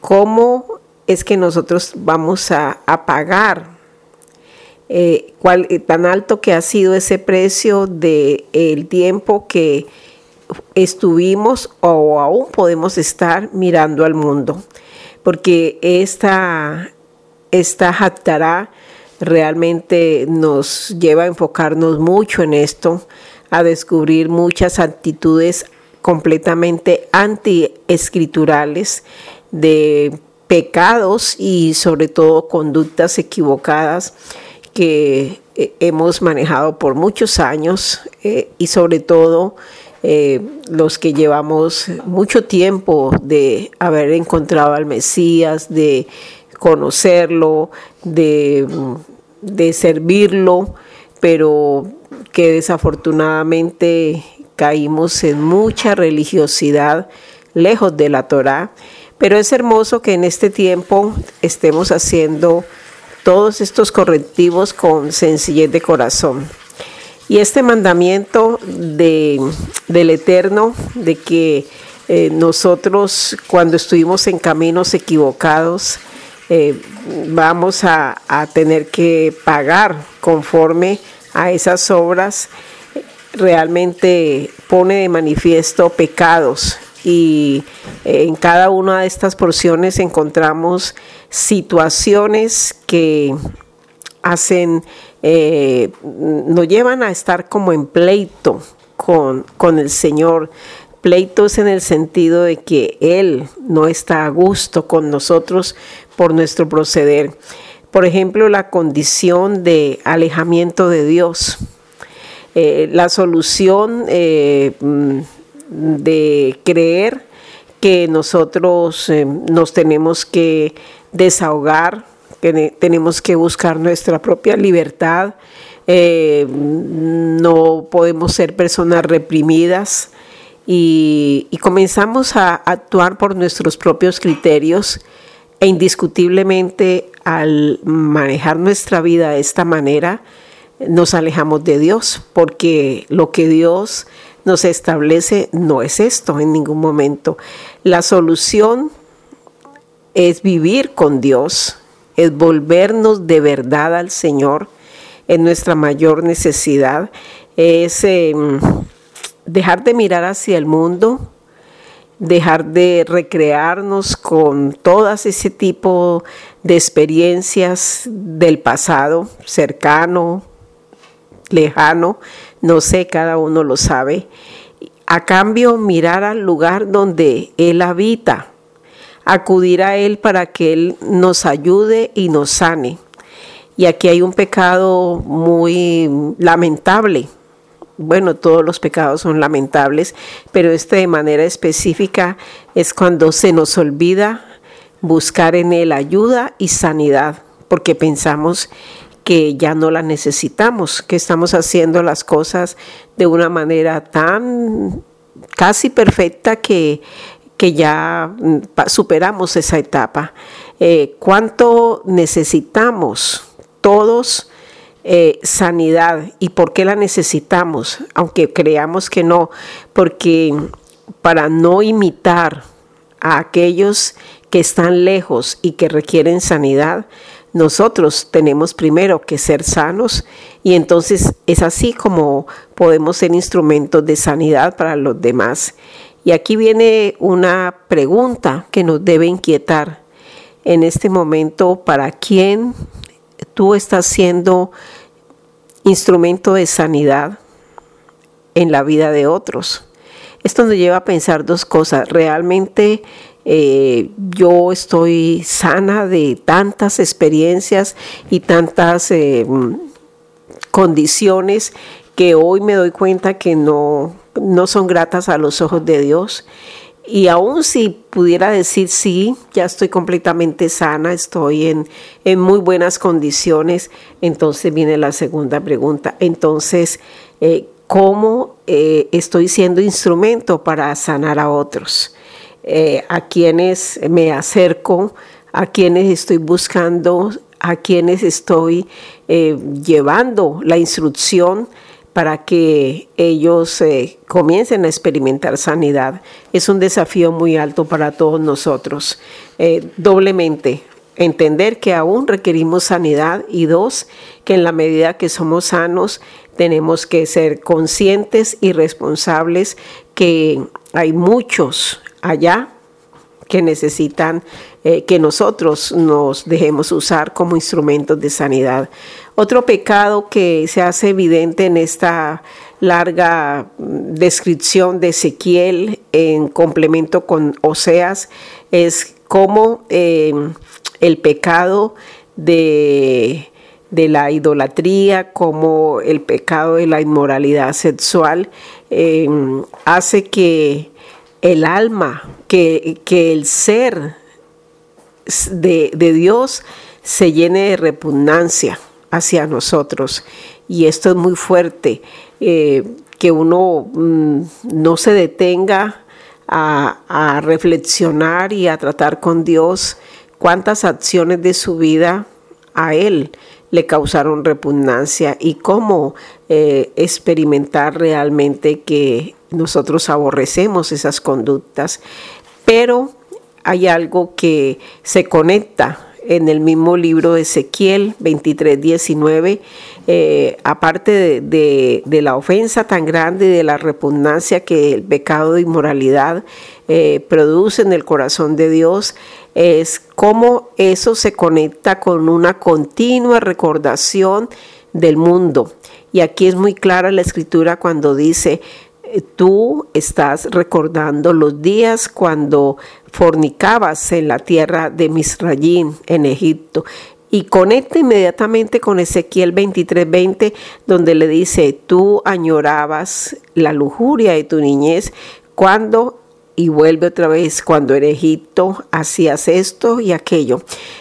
cómo 0.00 0.79
es 1.12 1.24
que 1.24 1.36
nosotros 1.36 1.94
vamos 1.96 2.52
a, 2.52 2.80
pagar 3.04 3.76
eh, 4.88 5.34
eh, 5.42 5.78
tan 5.80 6.06
alto 6.06 6.40
que 6.40 6.52
ha 6.52 6.60
sido 6.60 6.94
ese 6.94 7.18
precio 7.18 7.88
del 7.88 8.44
el 8.52 8.86
tiempo 8.86 9.48
que 9.48 9.86
estuvimos 10.76 11.70
o 11.80 12.20
aún 12.20 12.46
podemos 12.52 12.96
estar 12.96 13.52
mirando 13.52 14.04
al 14.04 14.14
mundo. 14.14 14.62
Porque 15.24 15.80
esta, 15.82 16.92
esta 17.50 17.88
Haftarah 17.88 18.70
realmente 19.18 20.26
nos 20.28 20.94
lleva 20.96 21.24
a 21.24 21.26
enfocarnos 21.26 21.98
mucho 21.98 22.44
en 22.44 22.54
esto, 22.54 23.04
a 23.50 23.64
descubrir 23.64 24.28
muchas 24.28 24.78
actitudes 24.78 25.66
completamente 26.02 27.08
antiescriturales 27.10 29.02
de 29.50 30.16
pecados 30.50 31.36
y 31.38 31.74
sobre 31.74 32.08
todo 32.08 32.48
conductas 32.48 33.20
equivocadas 33.20 34.14
que 34.74 35.40
eh, 35.54 35.74
hemos 35.78 36.22
manejado 36.22 36.76
por 36.76 36.96
muchos 36.96 37.38
años 37.38 38.00
eh, 38.24 38.50
y 38.58 38.66
sobre 38.66 38.98
todo 38.98 39.54
eh, 40.02 40.40
los 40.68 40.98
que 40.98 41.12
llevamos 41.12 41.86
mucho 42.04 42.46
tiempo 42.46 43.12
de 43.22 43.70
haber 43.78 44.10
encontrado 44.10 44.74
al 44.74 44.86
Mesías, 44.86 45.72
de 45.72 46.08
conocerlo, 46.58 47.70
de, 48.02 48.66
servirlo, 49.72 50.74
pero 51.20 51.86
que 52.32 52.50
desafortunadamente 52.50 54.24
caímos 54.56 55.22
en 55.22 55.44
mucha 55.44 55.94
religiosidad 55.94 57.08
lejos 57.54 57.96
de 57.96 58.08
la 58.08 58.26
Torá. 58.26 58.72
Pero 59.20 59.36
es 59.36 59.52
hermoso 59.52 60.00
que 60.00 60.14
en 60.14 60.24
este 60.24 60.48
tiempo 60.48 61.14
estemos 61.42 61.92
haciendo 61.92 62.64
todos 63.22 63.60
estos 63.60 63.92
correctivos 63.92 64.72
con 64.72 65.12
sencillez 65.12 65.70
de 65.70 65.82
corazón. 65.82 66.48
Y 67.28 67.36
este 67.36 67.62
mandamiento 67.62 68.58
de, 68.64 69.38
del 69.88 70.08
Eterno, 70.08 70.74
de 70.94 71.16
que 71.16 71.66
eh, 72.08 72.30
nosotros 72.32 73.36
cuando 73.46 73.76
estuvimos 73.76 74.26
en 74.26 74.38
caminos 74.38 74.94
equivocados, 74.94 75.98
eh, 76.48 76.80
vamos 77.28 77.84
a, 77.84 78.16
tener 78.54 78.88
que 78.88 79.36
pagar 79.44 79.96
conforme 80.22 80.98
a 81.34 81.52
esas 81.52 81.90
obras, 81.90 82.48
realmente 83.34 84.50
pone 84.66 85.02
de 85.02 85.08
manifiesto 85.10 85.90
pecados 85.90 86.78
y 87.04 87.64
en 88.04 88.34
cada 88.36 88.70
una 88.70 89.00
de 89.00 89.06
estas 89.06 89.36
porciones 89.36 89.98
encontramos 89.98 90.94
situaciones 91.28 92.76
que 92.86 93.34
hacen, 94.22 94.84
eh, 95.22 95.90
nos 96.02 96.68
llevan 96.68 97.02
a 97.02 97.10
estar 97.10 97.48
como 97.48 97.72
en 97.72 97.86
pleito 97.86 98.60
con, 98.96 99.46
con 99.56 99.78
el 99.78 99.90
Señor, 99.90 100.50
pleitos 101.00 101.58
en 101.58 101.68
el 101.68 101.80
sentido 101.80 102.42
de 102.42 102.56
que 102.58 102.98
Él 103.00 103.48
no 103.66 103.86
está 103.86 104.26
a 104.26 104.28
gusto 104.28 104.86
con 104.86 105.10
nosotros 105.10 105.74
por 106.16 106.34
nuestro 106.34 106.68
proceder. 106.68 107.36
Por 107.90 108.04
ejemplo, 108.04 108.48
la 108.48 108.70
condición 108.70 109.64
de 109.64 109.98
alejamiento 110.04 110.88
de 110.88 111.04
Dios. 111.06 111.58
Eh, 112.54 112.88
la 112.92 113.08
solución 113.08 114.04
eh, 114.08 114.72
mm, 114.80 115.20
de 115.70 116.60
creer 116.64 117.26
que 117.80 118.08
nosotros 118.08 119.08
eh, 119.08 119.24
nos 119.24 119.72
tenemos 119.72 120.26
que 120.26 120.74
desahogar, 121.12 122.04
que 122.40 122.74
tenemos 122.78 123.22
que 123.22 123.34
buscar 123.34 123.78
nuestra 123.78 124.20
propia 124.20 124.56
libertad, 124.56 125.34
eh, 125.86 126.46
no 126.48 127.88
podemos 127.90 128.32
ser 128.32 128.54
personas 128.54 129.04
reprimidas 129.04 130.10
y, 130.66 131.48
y 131.50 131.56
comenzamos 131.56 132.36
a 132.36 132.54
actuar 132.54 133.18
por 133.18 133.34
nuestros 133.34 133.76
propios 133.76 134.20
criterios 134.20 135.00
e 135.58 135.66
indiscutiblemente 135.66 137.10
al 137.24 137.80
manejar 137.84 138.58
nuestra 138.58 139.00
vida 139.00 139.30
de 139.30 139.40
esta 139.40 139.64
manera, 139.64 140.22
nos 140.78 141.12
alejamos 141.12 141.64
de 141.64 141.78
Dios, 141.78 142.22
porque 142.32 143.04
lo 143.08 143.30
que 143.30 143.48
Dios 143.48 144.06
nos 144.44 144.64
establece 144.64 145.48
no 145.52 145.82
es 145.82 146.00
esto 146.00 146.40
en 146.40 146.52
ningún 146.52 146.78
momento. 146.78 147.36
La 147.82 148.02
solución 148.02 148.90
es 150.14 150.42
vivir 150.42 150.92
con 150.94 151.20
Dios, 151.20 151.76
es 152.16 152.36
volvernos 152.36 153.26
de 153.26 153.40
verdad 153.40 153.94
al 153.96 154.10
Señor 154.10 154.68
en 155.28 155.44
nuestra 155.44 155.74
mayor 155.74 156.24
necesidad, 156.24 157.10
es 157.56 158.02
em, 158.04 158.60
dejar 159.46 159.84
de 159.84 159.94
mirar 159.94 160.24
hacia 160.24 160.58
el 160.58 160.66
mundo, 160.66 161.30
dejar 162.18 162.66
de 162.66 163.04
recrearnos 163.08 164.16
con 164.16 164.72
todas 164.72 165.26
ese 165.26 165.50
tipo 165.50 166.22
de 166.62 166.74
experiencias 166.74 168.02
del 168.06 168.58
pasado, 168.58 169.28
cercano, 169.44 170.42
lejano, 171.48 172.18
no 172.60 172.80
sé, 172.80 173.06
cada 173.06 173.38
uno 173.38 173.64
lo 173.64 173.76
sabe. 173.76 174.28
A 175.06 175.24
cambio, 175.24 175.76
mirar 175.76 176.24
al 176.24 176.40
lugar 176.40 176.90
donde 176.90 177.52
Él 177.56 177.82
habita, 177.82 178.48
acudir 179.24 179.82
a 179.82 179.96
Él 179.96 180.18
para 180.18 180.46
que 180.46 180.72
Él 180.72 180.96
nos 181.00 181.46
ayude 181.46 182.10
y 182.14 182.28
nos 182.28 182.50
sane. 182.50 182.98
Y 183.76 183.86
aquí 183.86 184.08
hay 184.08 184.22
un 184.22 184.32
pecado 184.32 185.16
muy 185.24 186.34
lamentable. 186.38 187.28
Bueno, 187.96 188.36
todos 188.36 188.64
los 188.64 188.78
pecados 188.78 189.22
son 189.22 189.40
lamentables, 189.40 190.14
pero 190.52 190.70
este 190.70 190.96
de 190.96 191.06
manera 191.06 191.44
específica 191.44 192.36
es 192.74 192.94
cuando 192.94 193.32
se 193.32 193.52
nos 193.52 193.76
olvida 193.78 194.44
buscar 195.00 195.54
en 195.54 195.72
Él 195.72 195.92
ayuda 195.92 196.54
y 196.58 196.68
sanidad, 196.68 197.42
porque 197.68 197.94
pensamos 197.94 198.70
que 199.24 199.56
ya 199.56 199.74
no 199.74 199.90
la 199.90 200.02
necesitamos, 200.02 201.02
que 201.02 201.16
estamos 201.16 201.54
haciendo 201.54 202.02
las 202.02 202.24
cosas 202.24 202.76
de 203.16 203.26
una 203.26 203.48
manera 203.48 204.04
tan 204.04 205.02
casi 205.56 205.90
perfecta 205.90 206.56
que, 206.56 207.02
que 207.56 207.72
ya 207.72 208.34
mm, 208.38 208.60
superamos 208.86 209.56
esa 209.56 209.78
etapa. 209.78 210.32
Eh, 210.78 211.16
¿Cuánto 211.18 212.02
necesitamos 212.06 213.44
todos 213.80 214.48
eh, 215.04 215.38
sanidad? 215.42 216.32
¿Y 216.38 216.50
por 216.50 216.72
qué 216.72 216.84
la 216.84 216.96
necesitamos? 216.96 217.98
Aunque 218.14 218.52
creamos 218.52 219.10
que 219.10 219.22
no, 219.22 219.50
porque 219.92 220.54
para 221.20 221.48
no 221.48 221.82
imitar 221.82 222.64
a 223.20 223.38
aquellos 223.38 224.14
que 224.48 224.60
están 224.60 225.04
lejos 225.04 225.58
y 225.62 225.72
que 225.72 225.88
requieren 225.88 226.40
sanidad, 226.40 227.06
nosotros 227.52 228.28
tenemos 228.30 228.74
primero 228.74 229.20
que 229.20 229.38
ser 229.38 229.64
sanos 229.64 230.24
y 230.62 230.74
entonces 230.74 231.34
es 231.46 231.62
así 231.62 231.92
como 231.92 232.46
podemos 232.74 233.16
ser 233.16 233.34
instrumentos 233.34 234.04
de 234.04 234.16
sanidad 234.16 234.76
para 234.76 234.96
los 234.96 235.20
demás. 235.20 235.74
Y 236.24 236.32
aquí 236.32 236.56
viene 236.56 237.16
una 237.18 237.74
pregunta 237.88 238.66
que 238.70 238.84
nos 238.84 239.04
debe 239.04 239.26
inquietar 239.26 240.00
en 240.64 240.82
este 240.82 241.08
momento, 241.08 241.82
¿para 241.84 242.10
quién 242.12 242.74
tú 243.54 243.74
estás 243.74 244.06
siendo 244.06 244.70
instrumento 245.84 246.52
de 246.54 246.66
sanidad 246.66 247.38
en 248.54 248.70
la 248.70 248.82
vida 248.82 249.10
de 249.10 249.26
otros? 249.26 249.84
Esto 250.42 250.64
nos 250.64 250.74
lleva 250.74 250.96
a 250.96 251.04
pensar 251.04 251.44
dos 251.44 251.64
cosas. 251.64 252.08
¿Realmente 252.08 253.02
eh, 253.52 254.12
yo 254.36 254.70
estoy 254.70 255.42
sana 255.42 256.06
de 256.06 256.40
tantas 256.44 257.00
experiencias 257.00 257.96
y 258.30 258.38
tantas 258.38 259.10
eh, 259.10 259.44
condiciones 260.70 261.72
que 262.14 262.36
hoy 262.36 262.60
me 262.60 262.74
doy 262.74 262.92
cuenta 262.92 263.38
que 263.38 263.56
no, 263.56 264.14
no 264.40 264.68
son 264.68 264.86
gratas 264.86 265.28
a 265.28 265.36
los 265.36 265.60
ojos 265.62 265.84
de 265.84 266.00
Dios. 266.00 266.46
Y 267.04 267.26
aún 267.26 267.64
si 267.64 267.88
pudiera 267.88 268.52
decir 268.52 268.86
sí, 268.86 269.34
ya 269.52 269.64
estoy 269.64 269.88
completamente 269.88 270.68
sana, 270.68 271.12
estoy 271.12 271.66
en, 271.66 271.88
en 272.24 272.38
muy 272.38 272.60
buenas 272.60 273.00
condiciones, 273.00 273.90
entonces 274.20 274.72
viene 274.72 274.96
la 274.96 275.10
segunda 275.10 275.58
pregunta. 275.58 276.14
Entonces, 276.20 277.00
eh, 277.40 277.66
¿cómo 277.88 278.58
estoy 278.68 279.48
siendo 279.48 279.80
instrumento 279.80 280.62
para 280.62 280.94
sanar 280.94 281.40
a 281.40 281.50
otros? 281.50 282.14
Eh, 282.62 283.04
a 283.08 283.26
quienes 283.26 283.98
me 284.10 284.32
acerco, 284.32 285.14
a 285.50 285.66
quienes 285.66 286.10
estoy 286.10 286.36
buscando, 286.36 287.30
a 287.58 287.76
quienes 287.76 288.22
estoy 288.22 288.86
eh, 289.28 289.56
llevando 289.82 290.60
la 290.62 290.76
instrucción 290.76 291.68
para 292.12 292.44
que 292.44 293.08
ellos 293.16 293.80
eh, 293.80 294.18
comiencen 294.28 294.84
a 294.84 294.88
experimentar 294.88 295.56
sanidad. 295.56 296.20
Es 296.52 296.68
un 296.68 296.80
desafío 296.80 297.32
muy 297.32 297.56
alto 297.56 297.86
para 297.86 298.12
todos 298.12 298.40
nosotros. 298.40 299.18
doblemente, 299.96 300.82
entender 301.16 301.80
que 301.80 301.94
aún 301.94 302.26
requerimos 302.26 302.84
sanidad 302.84 303.44
y 303.48 303.66
dos, 303.66 304.06
que 304.44 304.54
en 304.54 304.64
la 304.64 304.72
medida 304.72 305.14
que 305.14 305.28
somos 305.28 305.66
sanos, 305.66 306.20
tenemos 306.56 307.06
que 307.06 307.24
ser 307.24 307.60
conscientes 307.60 308.58
y 308.60 308.72
responsables 308.72 309.78
que 310.14 310.62
hay 310.92 311.12
muchos 311.12 312.00
allá 312.22 312.68
que 313.50 313.60
necesitan 313.60 314.42
eh, 314.84 315.04
que 315.04 315.18
nosotros 315.18 315.92
nos 315.92 316.44
dejemos 316.46 316.92
usar 316.92 317.34
como 317.34 317.56
instrumentos 317.56 318.18
de 318.18 318.30
sanidad. 318.30 318.88
Otro 319.34 319.66
pecado 319.66 320.28
que 320.28 320.66
se 320.68 320.80
hace 320.80 321.10
evidente 321.10 321.66
en 321.66 321.76
esta 321.76 322.42
larga 322.78 323.66
mm, 323.76 324.14
descripción 324.14 325.00
de 325.00 325.08
Ezequiel 325.08 325.98
en 326.12 326.48
complemento 326.48 327.26
con 327.26 327.56
Oseas 327.60 328.30
es 328.70 329.16
cómo 329.28 329.84
eh, 329.88 330.32
el 331.00 331.18
pecado 331.18 331.94
de, 332.36 333.48
la 333.90 334.30
idolatría, 334.30 335.32
como 335.32 336.00
el 336.00 336.20
pecado 336.20 336.76
de 336.76 336.86
la 336.86 337.00
inmoralidad 337.00 337.72
sexual, 337.72 338.48
eh, 338.90 339.28
hace 339.84 340.24
que 340.24 340.89
el 341.42 341.64
alma, 341.64 342.22
que, 342.48 343.00
el 343.08 343.46
ser 343.46 344.16
de, 345.50 345.90
Dios 346.14 346.62
se 347.02 347.32
llene 347.32 347.70
de 347.70 347.76
repugnancia 347.76 348.78
hacia 349.10 349.46
nosotros. 349.46 350.24
Y 350.68 350.86
esto 350.86 351.10
es 351.10 351.16
muy 351.16 351.36
fuerte, 351.36 352.02
eh, 352.40 352.84
que 353.18 353.32
uno 353.32 353.88
mm, 353.92 354.42
no 354.72 354.96
se 354.96 355.12
detenga 355.12 356.04
a, 356.46 357.00
a, 357.08 357.40
reflexionar 357.40 358.52
y 358.52 358.68
a 358.68 358.76
tratar 358.76 359.20
con 359.20 359.44
Dios 359.44 359.96
cuántas 360.38 360.84
acciones 360.84 361.42
de 361.42 361.54
su 361.54 361.76
vida 361.76 362.26
a 362.74 362.94
Él 362.94 363.30
le 363.70 363.86
causaron 363.86 364.44
repugnancia 364.44 365.36
y 365.38 365.54
cómo 365.54 366.14
eh, 366.48 366.92
experimentar 366.96 367.98
realmente 367.98 368.80
que 368.80 369.34
nosotros 369.50 370.10
aborrecemos 370.10 370.92
esas 370.92 371.20
conductas. 371.20 372.00
Pero 372.64 373.10
hay 373.64 373.86
algo 373.86 374.34
que 374.34 374.78
se 375.02 375.24
conecta 375.24 376.09
en 376.22 376.48
el 376.48 376.60
mismo 376.60 376.96
libro 376.96 377.34
de 377.34 377.42
Ezequiel 377.42 378.14
23, 378.18 378.80
19, 378.80 379.60
eh, 380.06 380.56
aparte 380.64 381.40
de, 381.40 382.02
la 382.22 382.36
ofensa 382.36 382.84
tan 382.84 383.04
grande 383.06 383.46
y 383.46 383.50
de 383.50 383.62
la 383.62 383.78
repugnancia 383.78 384.64
que 384.64 384.92
el 384.92 385.02
pecado 385.02 385.54
de 385.54 385.62
inmoralidad 385.62 386.44
eh, 386.88 387.24
produce 387.28 387.82
en 387.82 387.92
el 387.92 388.04
corazón 388.04 388.56
de 388.56 388.68
Dios, 388.68 389.14
es 389.54 390.00
cómo 390.14 390.70
eso 390.76 391.14
se 391.14 391.32
conecta 391.32 392.00
con 392.00 392.28
una 392.28 392.58
continua 392.58 393.40
recordación 393.40 394.48
del 394.92 395.16
mundo. 395.16 395.72
Y 396.12 396.20
aquí 396.20 396.46
es 396.46 396.54
muy 396.54 396.74
clara 396.74 397.12
la 397.12 397.20
escritura 397.20 397.78
cuando 397.78 398.14
dice, 398.14 398.60
tú 399.36 399.86
estás 399.94 400.46
recordando 400.50 401.32
los 401.32 401.62
días 401.62 402.08
cuando 402.08 402.76
fornicabas 403.12 404.12
en 404.12 404.28
la 404.28 404.38
tierra 404.38 404.90
de 404.90 405.08
Misrayim, 405.08 405.94
en 406.06 406.26
Egipto. 406.26 406.84
Y 407.32 407.44
conecta 407.44 407.98
inmediatamente 407.98 408.80
con 408.80 408.98
Ezequiel 408.98 409.54
23:20, 409.54 410.52
donde 410.86 411.14
le 411.14 411.28
dice, 411.28 411.72
tú 411.72 412.22
añorabas 412.24 413.36
la 413.54 413.72
lujuria 413.72 414.32
de 414.32 414.44
tu 414.44 414.60
niñez 414.60 415.12
cuando 415.54 416.20
y 416.56 416.68
vuelve 416.68 417.06
otra 417.06 417.26
vez 417.26 417.62
cuando 417.62 417.94
en 417.94 418.04
Egipto 418.04 418.84
hacías 418.90 419.48
esto 419.48 419.98
y 419.98 420.12
aquello. 420.12 420.60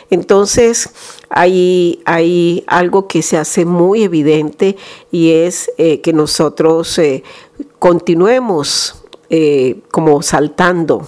Entonces 0.09 0.89
hay, 1.29 2.01
hay 2.05 2.63
algo 2.67 3.07
que 3.07 3.21
se 3.21 3.37
hace 3.37 3.65
muy 3.65 4.03
evidente 4.03 4.77
y 5.11 5.31
es 5.31 5.69
eh, 5.77 5.99
que 5.99 6.13
nosotros 6.13 6.97
eh, 6.99 7.23
continuemos 7.77 9.03
eh, 9.29 9.81
como 9.91 10.21
saltando 10.21 11.05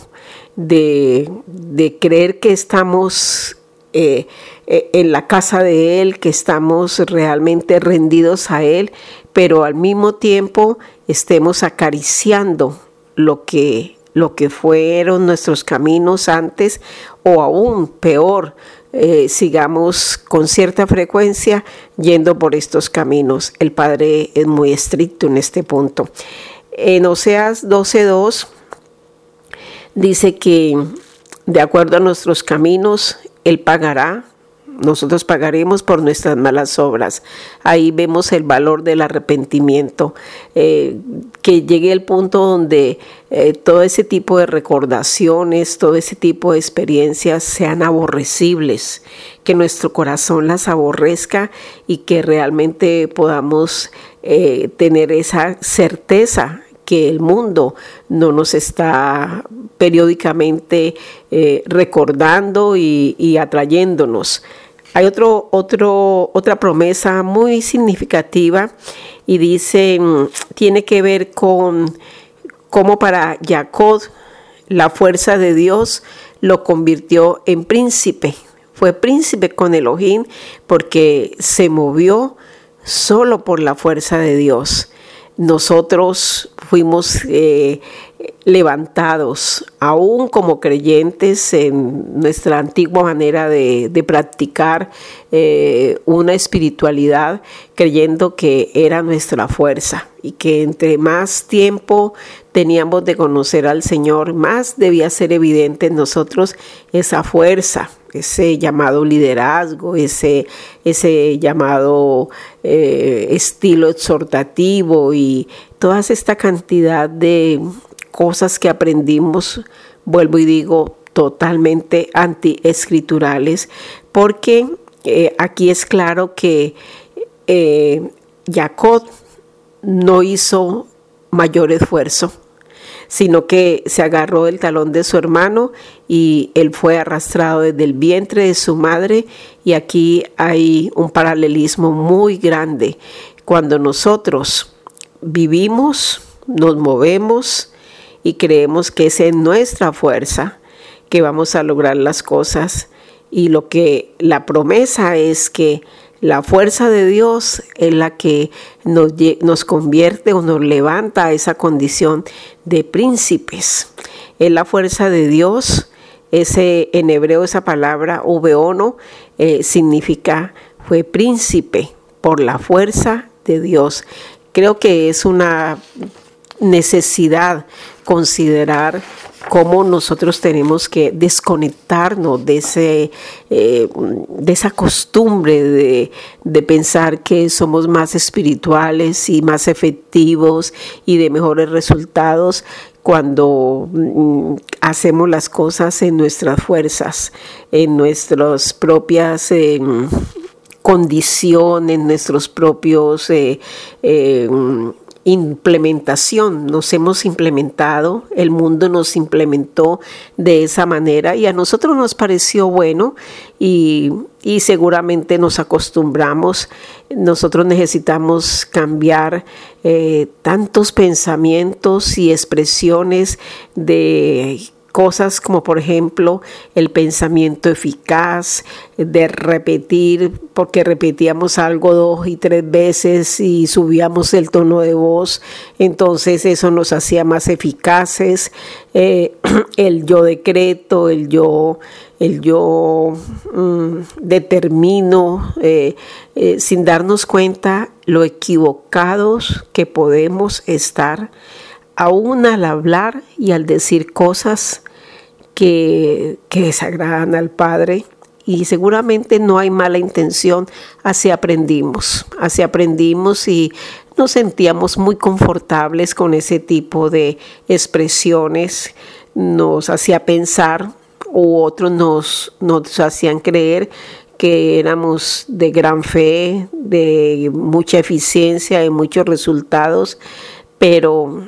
de, 0.67 1.97
creer 1.99 2.39
que 2.39 2.51
estamos 2.51 3.57
en 3.93 5.11
la 5.11 5.27
casa 5.27 5.63
de 5.63 6.01
Él, 6.01 6.19
que 6.19 6.29
estamos 6.29 6.99
realmente 6.99 7.79
rendidos 7.79 8.49
a 8.51 8.63
Él, 8.63 8.91
pero 9.33 9.63
al 9.63 9.75
mismo 9.75 10.15
tiempo 10.15 10.79
estemos 11.07 11.63
acariciando 11.63 12.79
lo 13.15 13.45
que, 13.45 13.97
lo 14.13 14.35
que 14.35 14.49
fueron 14.49 15.25
nuestros 15.25 15.63
caminos 15.63 16.29
antes 16.29 16.81
o 17.23 17.41
aún 17.41 17.87
peor, 17.87 18.55
eh, 18.93 19.29
sigamos 19.29 20.17
con 20.17 20.47
cierta 20.47 20.85
frecuencia 20.85 21.63
yendo 21.97 22.37
por 22.37 22.55
estos 22.55 22.89
caminos. 22.89 23.53
El 23.59 23.71
Padre 23.71 24.31
es 24.33 24.47
muy 24.47 24.73
estricto 24.73 25.27
en 25.27 25.37
este 25.37 25.63
punto. 25.63 26.09
En 26.73 27.05
Oseas 27.05 27.67
12.2 27.67 28.47
dice 29.95 30.37
que 30.37 30.77
de 31.45 31.61
acuerdo 31.61 31.97
a 31.97 31.99
nuestros 31.99 32.43
caminos, 32.43 33.17
Él 33.43 33.59
pagará 33.59 34.25
nosotros 34.81 35.23
pagaremos 35.23 35.83
por 35.83 36.01
nuestras 36.01 36.35
malas 36.37 36.79
obras. 36.79 37.23
Ahí 37.63 37.91
vemos 37.91 38.31
el 38.31 38.43
valor 38.43 38.83
del 38.83 39.01
arrepentimiento, 39.01 40.15
eh, 40.55 40.97
que 41.41 41.63
llegue 41.63 41.91
el 41.91 42.03
punto 42.03 42.39
donde 42.39 42.97
eh, 43.29 43.53
todo 43.53 43.83
ese 43.83 44.03
tipo 44.03 44.37
de 44.39 44.47
recordaciones, 44.47 45.77
todo 45.77 45.95
ese 45.95 46.15
tipo 46.15 46.53
de 46.53 46.59
experiencias 46.59 47.43
sean 47.43 47.83
aborrecibles, 47.83 49.03
que 49.43 49.53
nuestro 49.53 49.93
corazón 49.93 50.47
las 50.47 50.67
aborrezca 50.67 51.51
y 51.85 51.97
que 51.97 52.21
realmente 52.21 53.07
podamos 53.07 53.91
eh, 54.23 54.69
tener 54.77 55.11
esa 55.11 55.57
certeza 55.61 56.60
que 56.91 57.07
el 57.07 57.21
mundo 57.21 57.73
no 58.09 58.33
nos 58.33 58.53
está 58.53 59.45
periódicamente 59.77 60.95
recordando 61.65 62.75
y, 62.75 63.15
y 63.17 63.37
atrayéndonos. 63.37 64.43
Hay 64.93 65.05
otro, 65.05 65.47
otro, 65.51 66.31
otra 66.33 66.57
promesa 66.59 67.23
muy 67.23 67.61
significativa 67.61 68.71
y 69.25 69.37
dice, 69.37 69.97
mm, 69.99 70.25
tiene 70.53 70.83
que 70.83 71.01
ver 71.01 71.31
con 71.31 71.97
cómo 72.69 72.99
para 72.99 73.37
Jacob 73.47 74.01
la 74.67 74.89
fuerza 74.89 75.37
de 75.37 75.53
Dios 75.53 76.03
lo 76.41 76.63
convirtió 76.63 77.41
en 77.45 77.63
príncipe. 77.63 78.35
Fue 78.73 78.91
príncipe 78.91 79.49
con 79.49 79.73
Elohim 79.75 80.25
porque 80.67 81.35
se 81.39 81.69
movió 81.69 82.35
solo 82.83 83.45
por 83.45 83.61
la 83.61 83.75
fuerza 83.75 84.17
de 84.17 84.35
Dios. 84.35 84.91
Nosotros 85.41 86.51
fuimos 86.55 87.25
eh, 87.27 87.81
levantados, 88.43 89.65
aún 89.79 90.27
como 90.27 90.59
creyentes 90.59 91.51
en 91.55 92.19
nuestra 92.19 92.59
antigua 92.59 93.01
manera 93.01 93.49
de, 93.49 94.03
practicar 94.05 94.91
eh, 95.31 95.97
una 96.05 96.35
espiritualidad, 96.35 97.41
creyendo 97.73 98.35
que 98.35 98.69
era 98.75 99.01
nuestra 99.01 99.47
fuerza 99.47 100.09
y 100.21 100.33
que 100.33 100.61
entre 100.61 100.99
más 100.99 101.45
tiempo 101.45 102.13
teníamos 102.51 103.03
de 103.03 103.15
conocer 103.15 103.65
al 103.65 103.81
Señor, 103.81 104.35
más 104.35 104.75
debía 104.77 105.09
ser 105.09 105.33
evidente 105.33 105.87
en 105.87 105.95
nosotros 105.95 106.55
esa 106.93 107.23
fuerza, 107.23 107.89
ese 108.13 108.57
llamado 108.57 109.05
liderazgo, 109.05 109.95
ese, 109.95 110.47
ese 110.83 111.39
llamado 111.39 112.29
eh, 112.63 113.27
estilo 113.31 113.89
exhortativo 113.89 115.13
y 115.13 115.47
toda 115.79 115.99
esta 115.99 116.35
cantidad 116.35 117.09
de 117.09 117.59
cosas 118.11 118.59
que 118.59 118.69
aprendimos, 118.69 119.61
vuelvo 120.05 120.37
y 120.37 120.45
digo, 120.45 120.97
totalmente 121.13 122.09
antiescriturales, 122.13 123.69
porque 124.11 124.67
eh, 125.03 125.35
aquí 125.37 125.69
es 125.69 125.85
claro 125.85 126.35
que 126.35 126.75
eh, 127.47 128.11
Jacob 128.51 129.03
no 129.81 130.23
hizo 130.23 130.87
mayor 131.31 131.71
esfuerzo, 131.71 132.31
sino 133.11 133.45
que 133.45 133.83
se 133.87 134.03
agarró 134.03 134.47
el 134.47 134.57
talón 134.57 134.93
de 134.93 135.03
su 135.03 135.17
hermano 135.17 135.73
y 136.07 136.49
él 136.53 136.73
fue 136.73 136.97
arrastrado 136.97 137.59
desde 137.59 137.83
el 137.83 137.91
vientre 137.91 138.45
de 138.45 138.53
su 138.53 138.77
madre 138.77 139.25
y 139.65 139.73
aquí 139.73 140.23
hay 140.37 140.89
un 140.95 141.09
paralelismo 141.09 141.91
muy 141.91 142.37
grande. 142.37 142.97
Cuando 143.43 143.79
nosotros 143.79 144.73
vivimos, 145.19 146.21
nos 146.47 146.77
movemos, 146.77 147.73
y 148.23 148.35
creemos 148.35 148.91
que 148.91 149.07
es 149.07 149.19
en 149.19 149.43
nuestra 149.43 149.91
fuerza 149.91 150.59
que 151.09 151.21
vamos 151.21 151.55
a 151.55 151.63
lograr 151.63 151.97
las 151.97 152.23
cosas 152.23 152.87
y 153.29 153.49
lo 153.49 153.67
que 153.67 154.15
la 154.19 154.45
promesa 154.45 155.17
es 155.17 155.49
que 155.49 155.81
la 156.21 156.43
fuerza 156.43 156.89
de 156.89 157.07
Dios 157.07 157.63
es 157.75 157.93
la 157.93 158.11
que 158.11 158.51
nos, 158.83 159.13
nos 159.41 159.65
convierte 159.65 160.33
o 160.33 160.43
nos 160.43 160.61
levanta 160.61 161.25
a 161.25 161.33
esa 161.33 161.55
condición 161.55 162.23
de 162.63 162.83
príncipes. 162.83 163.91
Es 164.37 164.51
la 164.51 164.63
fuerza 164.63 165.09
de 165.09 165.27
Dios. 165.27 165.89
Ese, 166.31 166.89
en 166.93 167.09
hebreo 167.09 167.43
esa 167.43 167.65
palabra 167.65 168.21
ubeono 168.23 168.97
eh, 169.37 169.63
significa 169.63 170.53
fue 170.87 171.03
príncipe 171.03 171.89
por 172.21 172.39
la 172.39 172.59
fuerza 172.59 173.29
de 173.43 173.59
Dios. 173.59 174.03
Creo 174.51 174.77
que 174.77 175.09
es 175.09 175.25
una 175.25 175.79
necesidad 176.59 177.65
considerar 178.05 179.01
cómo 179.51 179.83
nosotros 179.83 180.39
tenemos 180.39 180.87
que 180.87 181.11
desconectarnos 181.11 182.45
de, 182.45 182.55
ese, 182.55 183.11
eh, 183.49 183.89
de 184.29 184.53
esa 184.53 184.71
costumbre 184.71 185.61
de, 185.61 186.11
de, 186.45 186.61
pensar 186.61 187.21
que 187.21 187.49
somos 187.49 187.85
más 187.89 188.15
espirituales 188.15 189.27
y 189.27 189.41
más 189.41 189.67
efectivos 189.67 190.73
y 191.05 191.17
de 191.17 191.29
mejores 191.29 191.69
resultados 191.69 192.63
cuando 193.03 193.89
mm, 193.91 194.55
hacemos 194.79 195.27
las 195.27 195.49
cosas 195.49 196.01
en 196.01 196.15
nuestras 196.15 196.63
fuerzas, 196.63 197.33
en 197.73 197.97
nuestras 197.97 198.73
propias... 198.73 199.53
condiciones, 200.81 201.93
en 201.95 202.07
nuestros 202.07 202.49
propios 202.49 203.29
eh, 203.29 203.59
eh, 204.01 204.49
implementación, 205.23 206.65
nos 206.65 206.91
hemos 206.93 207.25
implementado, 207.25 208.23
el 208.35 208.49
mundo 208.49 208.89
nos 208.89 209.15
implementó 209.15 209.99
de 210.37 210.63
esa 210.63 210.85
manera 210.85 211.35
y 211.35 211.45
a 211.45 211.53
nosotros 211.53 211.95
nos 211.95 212.15
pareció 212.15 212.67
bueno 212.69 213.15
y, 213.59 214.11
seguramente 214.59 215.37
nos 215.37 215.59
acostumbramos. 215.59 216.69
Nosotros 217.15 217.65
necesitamos 217.65 218.65
cambiar 218.65 219.45
eh, 219.83 220.27
tantos 220.41 220.91
pensamientos 220.91 222.17
y 222.17 222.31
expresiones 222.31 223.37
de 223.75 224.59
cosas 224.91 225.41
como 225.41 225.63
por 225.63 225.79
ejemplo 225.79 226.41
el 226.75 226.89
pensamiento 226.91 227.69
eficaz, 227.69 228.63
de 228.97 229.27
repetir, 229.27 230.31
porque 230.53 230.83
repetíamos 230.83 231.57
algo 231.57 231.93
dos 231.93 232.27
y 232.27 232.37
tres 232.37 232.69
veces 232.69 233.39
y 233.39 233.67
subíamos 233.67 234.33
el 234.33 234.49
tono 234.49 234.81
de 234.81 234.93
voz, 234.93 235.41
entonces 235.79 236.45
eso 236.45 236.71
nos 236.71 236.93
hacía 236.93 237.23
más 237.23 237.47
eficaces, 237.47 238.51
eh, 238.93 239.35
el 239.77 240.05
yo 240.05 240.23
decreto, 240.23 241.09
el 241.09 241.29
yo, 241.29 241.79
el 242.19 242.41
yo 242.41 243.13
mm, 243.53 243.97
determino, 244.21 245.53
eh, 245.61 245.95
eh, 246.35 246.59
sin 246.59 246.85
darnos 246.85 247.25
cuenta 247.25 247.89
lo 248.05 248.23
equivocados 248.23 249.65
que 249.73 249.85
podemos 249.85 250.63
estar 250.67 251.31
aún 251.95 252.45
al 252.45 252.65
hablar 252.65 253.23
y 253.37 253.51
al 253.51 253.65
decir 253.65 254.13
cosas 254.13 254.83
que, 255.53 256.39
desagradan 256.49 257.35
al 257.35 257.49
Padre. 257.49 258.05
Y 258.43 258.65
seguramente 258.65 259.39
no 259.39 259.59
hay 259.59 259.69
mala 259.69 259.99
intención, 259.99 260.67
así 261.03 261.29
aprendimos, 261.29 262.25
así 262.39 262.63
aprendimos 262.63 263.47
y 263.47 263.71
nos 264.17 264.31
sentíamos 264.31 264.97
muy 264.97 265.15
confortables 265.15 266.15
con 266.15 266.33
ese 266.33 266.59
tipo 266.59 267.11
de 267.11 267.37
expresiones, 267.67 268.95
nos 269.35 269.91
hacía 269.91 270.25
pensar 270.25 270.89
u 271.31 271.61
otros 271.61 271.91
nos, 271.91 272.53
nos 272.59 272.99
hacían 272.99 273.39
creer 273.39 273.89
que 274.37 274.79
éramos 274.79 275.45
de 275.47 275.69
gran 275.69 276.01
fe, 276.03 276.67
de 276.73 277.51
mucha 277.53 277.99
eficiencia, 277.99 278.79
de 278.79 278.89
muchos 278.89 279.25
resultados, 279.25 280.17
pero 280.79 281.47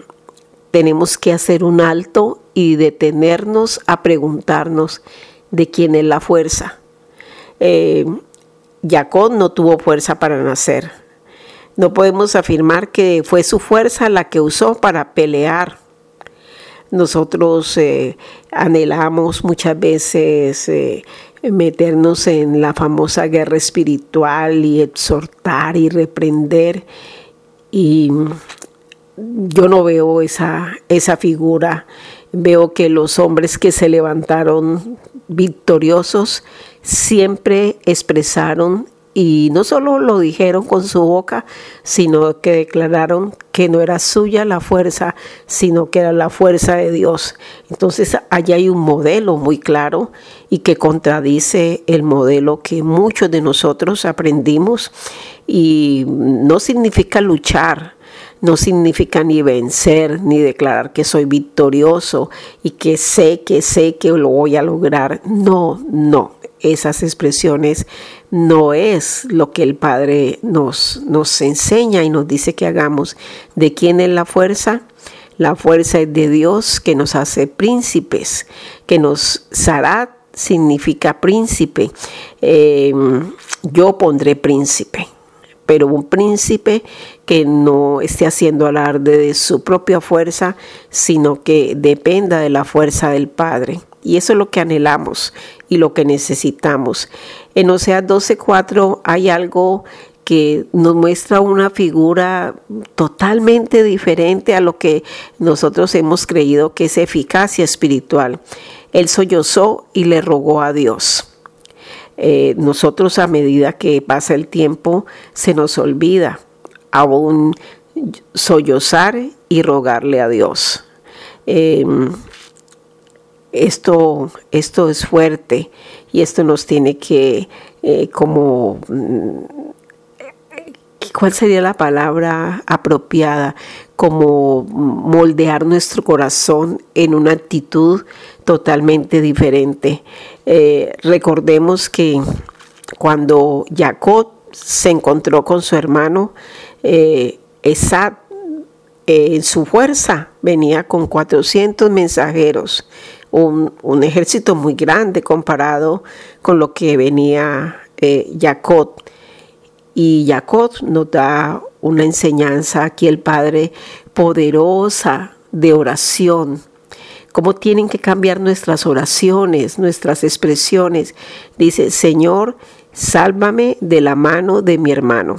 tenemos 0.73 1.19
que 1.19 1.31
hacer 1.31 1.63
un 1.63 1.81
alto 1.81 2.39
y 2.55 2.77
detenernos 2.77 3.79
a 3.85 4.01
preguntarnos 4.01 5.03
de 5.51 5.69
quién 5.69 5.93
es 5.93 6.03
la 6.03 6.19
fuerza. 6.19 6.79
Eh, 7.59 8.05
Jacob 8.81 9.33
no 9.33 9.51
tuvo 9.51 9.77
fuerza 9.77 10.17
para 10.17 10.41
nacer. 10.41 10.89
No 11.75 11.93
podemos 11.93 12.35
afirmar 12.35 12.89
que 12.89 13.21
fue 13.23 13.43
su 13.43 13.59
fuerza 13.59 14.09
la 14.09 14.29
que 14.29 14.41
usó 14.41 14.73
para 14.81 15.13
pelear. 15.13 15.77
Nosotros 16.89 17.77
eh, 17.77 18.17
anhelamos 18.51 19.43
muchas 19.43 19.79
veces 19.79 20.67
eh, 20.69 21.03
meternos 21.43 22.25
en 22.25 22.61
la 22.61 22.73
famosa 22.73 23.27
guerra 23.27 23.57
espiritual 23.57 24.65
y 24.65 24.81
exhortar 24.81 25.77
y 25.77 25.89
reprender. 25.89 26.83
Y 27.69 28.11
yo 29.17 29.67
no 29.67 29.83
veo 29.83 30.21
esa, 30.21 30.73
esa 30.89 31.17
figura. 31.17 31.85
Veo 32.31 32.73
que 32.73 32.89
los 32.89 33.19
hombres 33.19 33.57
que 33.57 33.71
se 33.71 33.89
levantaron 33.89 34.97
victoriosos 35.27 36.43
siempre 36.81 37.77
expresaron 37.85 38.87
y 39.13 39.49
no 39.51 39.63
solo 39.63 39.99
lo 39.99 40.19
dijeron 40.19 40.65
con 40.65 40.83
su 40.83 41.01
boca, 41.01 41.45
sino 41.83 42.41
que 42.41 42.51
declararon 42.51 43.35
que 43.51 43.69
no 43.69 43.81
era 43.81 43.99
suya 43.99 44.43
la 44.43 44.59
fuerza, 44.59 45.15
sino 45.45 45.91
que 45.91 45.99
era 45.99 46.11
la 46.11 46.29
fuerza 46.29 46.75
de 46.77 46.91
Dios. 46.91 47.35
Entonces 47.69 48.17
allá 48.31 48.55
hay 48.55 48.69
un 48.69 48.79
modelo 48.79 49.37
muy 49.37 49.59
claro 49.59 50.11
y 50.49 50.59
que 50.59 50.75
contradice 50.75 51.83
el 51.85 52.01
modelo 52.01 52.61
que 52.61 52.81
muchos 52.81 53.29
de 53.29 53.41
nosotros 53.41 54.05
aprendimos 54.05 54.91
y 55.45 56.05
no 56.07 56.59
significa 56.59 57.21
luchar, 57.21 57.95
no 58.43 58.57
significa 58.57 59.23
ni 59.23 59.41
vencer, 59.41 60.21
ni 60.21 60.37
declarar 60.39 60.91
que 60.91 61.05
soy 61.05 61.23
victorioso 61.23 62.29
y 62.61 62.71
que 62.71 62.97
sé, 62.97 63.41
que 63.45 63.61
sé 63.61 63.95
que 63.95 64.09
lo 64.09 64.27
voy 64.27 64.57
a 64.57 64.61
lograr. 64.61 65.21
No, 65.23 65.81
no, 65.89 66.35
esas 66.59 67.03
expresiones 67.03 67.87
no 68.31 68.73
es 68.73 69.23
lo 69.29 69.53
que 69.53 69.63
el 69.63 69.75
Padre 69.75 70.39
nos, 70.41 71.01
nos 71.05 71.39
enseña 71.39 72.03
y 72.03 72.09
nos 72.09 72.27
dice 72.27 72.53
que 72.53 72.67
hagamos. 72.67 73.15
¿De 73.55 73.73
quién 73.73 74.01
es 74.01 74.09
la 74.09 74.25
fuerza? 74.25 74.81
La 75.37 75.55
fuerza 75.55 76.01
es 76.01 76.11
de 76.11 76.27
Dios 76.27 76.81
que 76.81 76.95
nos 76.95 77.15
hace 77.15 77.47
príncipes, 77.47 78.45
que 78.85 78.99
nos 78.99 79.47
hará 79.69 80.17
significa 80.33 81.21
príncipe. 81.21 81.91
Em, 82.41 83.31
yo 83.61 83.97
pondré 83.97 84.35
príncipe 84.35 85.07
pero 85.65 85.87
un 85.87 86.03
príncipe 86.03 86.83
que 87.25 87.45
no 87.45 88.01
esté 88.01 88.25
haciendo 88.25 88.65
alarde 88.65 89.17
de 89.17 89.33
su 89.33 89.63
propia 89.63 90.01
fuerza, 90.01 90.55
sino 90.89 91.43
que 91.43 91.73
dependa 91.75 92.39
de 92.39 92.49
la 92.49 92.65
fuerza 92.65 93.09
del 93.09 93.29
Padre. 93.29 93.79
Y 94.03 94.17
eso 94.17 94.33
es 94.33 94.39
lo 94.39 94.49
que 94.49 94.59
anhelamos 94.59 95.33
y 95.69 95.77
lo 95.77 95.93
que 95.93 96.05
necesitamos. 96.05 97.09
En 97.55 97.69
Oseas 97.69 98.05
12:4 98.05 99.01
hay 99.03 99.29
algo 99.29 99.85
que 100.23 100.65
nos 100.71 100.95
muestra 100.95 101.41
una 101.41 101.69
figura 101.69 102.55
totalmente 102.95 103.83
diferente 103.83 104.55
a 104.55 104.61
lo 104.61 104.77
que 104.77 105.03
nosotros 105.39 105.95
hemos 105.95 106.25
creído 106.25 106.73
que 106.73 106.85
es 106.85 106.97
eficacia 106.97 107.65
espiritual. 107.65 108.39
Él 108.93 109.09
sollozó 109.09 109.87
y 109.93 110.05
le 110.05 110.21
rogó 110.21 110.61
a 110.61 110.71
Dios. 110.71 111.32
Eh, 112.17 112.53
nosotros 112.57 113.17
a 113.17 113.27
medida 113.27 113.73
que 113.73 114.01
pasa 114.01 114.35
el 114.35 114.47
tiempo 114.47 115.05
se 115.33 115.53
nos 115.53 115.77
olvida 115.77 116.39
aún 116.91 117.55
sollozar 118.33 119.17
y 119.49 119.61
rogarle 119.61 120.21
a 120.21 120.29
Dios. 120.29 120.83
Em, 121.45 122.11
esto, 123.51 124.31
esto 124.51 124.89
es 124.89 125.05
fuerte 125.05 125.69
y 126.11 126.21
esto 126.21 126.43
nos 126.43 126.65
tiene 126.65 126.97
que 126.97 127.49
eh, 127.81 128.09
como 128.09 128.79
mm, 128.87 129.62
¿cuál 131.17 131.31
sería 131.33 131.61
la 131.61 131.75
palabra 131.75 132.63
apropiada? 132.65 133.55
Como 133.95 134.63
moldear 134.63 135.65
nuestro 135.65 136.03
corazón 136.03 136.81
en 136.95 137.13
una 137.13 137.31
actitud 137.31 138.03
totalmente 138.43 139.21
diferente. 139.21 140.03
Eh, 140.45 140.93
recordemos 141.03 141.89
que 141.89 142.19
cuando 142.97 143.65
Jacob 143.73 144.31
se 144.51 144.89
encontró 144.89 145.45
con 145.45 145.61
su 145.61 145.75
hermano, 145.75 146.33
eh, 146.81 147.39
Esad, 147.61 148.13
eh, 149.07 149.35
en 149.35 149.43
su 149.43 149.65
fuerza 149.65 150.29
venía 150.41 150.85
con 150.85 151.07
400 151.07 151.89
mensajeros, 151.89 152.87
un, 153.31 153.73
un, 153.81 154.03
ejército 154.03 154.53
muy 154.53 154.73
grande 154.75 155.21
comparado 155.21 156.03
con 156.41 156.59
lo 156.59 156.73
que 156.73 156.97
venía 156.97 157.79
Jacob. 158.39 159.01
Y 159.95 160.25
Jacob 160.27 160.71
nos 160.81 161.11
da 161.11 161.61
una 161.81 162.03
enseñanza 162.03 162.83
aquí 162.83 163.07
el 163.07 163.19
Padre 163.19 163.71
poderosa 164.13 165.33
de 165.51 165.73
oración, 165.73 166.61
cómo 167.31 167.53
tienen 167.53 167.89
que 167.89 167.99
cambiar 167.99 168.39
nuestras 168.39 168.85
oraciones, 168.85 169.77
nuestras 169.77 170.23
expresiones. 170.23 171.13
Dice, 171.57 171.91
Señor, 171.91 172.57
sálvame 172.91 173.77
de 173.81 174.01
la 174.01 174.15
mano 174.15 174.61
de 174.61 174.77
mi 174.77 174.91
hermano. 174.91 175.37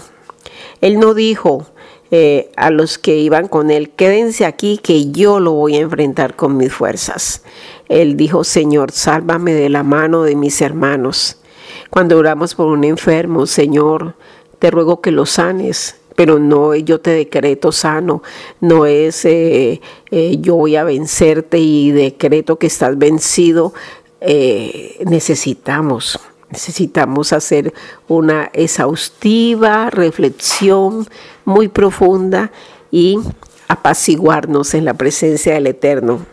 Él 0.81 1.01
no 1.01 1.15
dijo 1.15 1.67
eh, 2.11 2.51
a 2.57 2.71
los 2.71 2.99
que 2.99 3.17
iban 3.17 3.49
con 3.49 3.71
él, 3.71 3.91
quédense 3.91 4.45
aquí 4.45 4.79
que 4.79 5.11
yo 5.11 5.41
lo 5.41 5.53
voy 5.53 5.77
a 5.77 5.81
enfrentar 5.81 6.37
con 6.37 6.57
mis 6.57 6.73
fuerzas. 6.73 7.43
Él 7.89 8.17
dijo, 8.17 8.45
Señor, 8.45 8.93
sálvame 8.93 9.53
de 9.53 9.69
la 9.69 9.83
mano 9.83 10.23
de 10.23 10.37
mis 10.37 10.61
hermanos. 10.61 11.39
Cuando 11.91 12.19
oramos 12.19 12.55
por 12.55 12.69
un 12.69 12.85
enfermo, 12.85 13.47
Señor, 13.47 14.15
te 14.65 14.71
ruego 14.71 15.03
que 15.03 15.11
lo 15.11 15.27
sanes, 15.27 15.97
pero 16.17 16.39
no 16.39 16.75
yo 16.75 16.99
te 16.99 17.11
decreto 17.11 17.71
sano, 17.71 18.23
no 18.63 18.87
es 18.87 19.27
eh, 19.27 19.83
eh, 20.11 20.39
yo 20.41 20.57
voy 20.57 20.77
a 20.77 20.85
vencerte 20.85 21.59
y 21.59 21.91
decreto 21.91 22.57
que 22.57 22.69
estás 22.69 22.97
vencido. 22.97 23.75
Eh, 24.23 25.05
necesitamos, 25.05 26.19
necesitamos 26.51 27.35
hacer 27.35 27.75
una 28.09 28.49
exhaustiva 28.55 29.91
reflexión 29.91 31.07
muy 31.45 31.69
profunda 31.69 32.51
y 32.91 33.19
apaciguarnos 33.69 34.73
en 34.73 34.87
la 34.87 34.95
presencia 34.95 35.53
del 35.53 35.67
Eterno. 35.67 36.25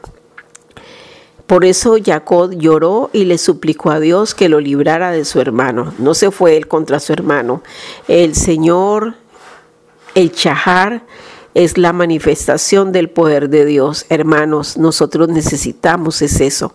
Por 1.51 1.65
eso 1.65 1.97
Jacob 2.01 2.53
lloró 2.53 3.09
y 3.11 3.25
le 3.25 3.37
suplicó 3.37 3.91
a 3.91 3.99
Dios 3.99 4.33
que 4.33 4.47
lo 4.47 4.61
librara 4.61 5.11
de 5.11 5.25
su 5.25 5.41
hermano. 5.41 5.93
No 5.97 6.13
se 6.13 6.31
fue 6.31 6.55
él 6.55 6.69
contra 6.69 7.01
su 7.01 7.11
hermano. 7.11 7.61
El 8.07 8.35
Señor, 8.35 9.15
el 10.15 10.31
Chahar, 10.31 11.03
es 11.53 11.77
la 11.77 11.91
manifestación 11.91 12.93
del 12.93 13.09
poder 13.09 13.49
de 13.49 13.65
Dios. 13.65 14.05
Hermanos, 14.07 14.77
nosotros 14.77 15.27
necesitamos 15.27 16.21
es 16.21 16.39
eso, 16.39 16.73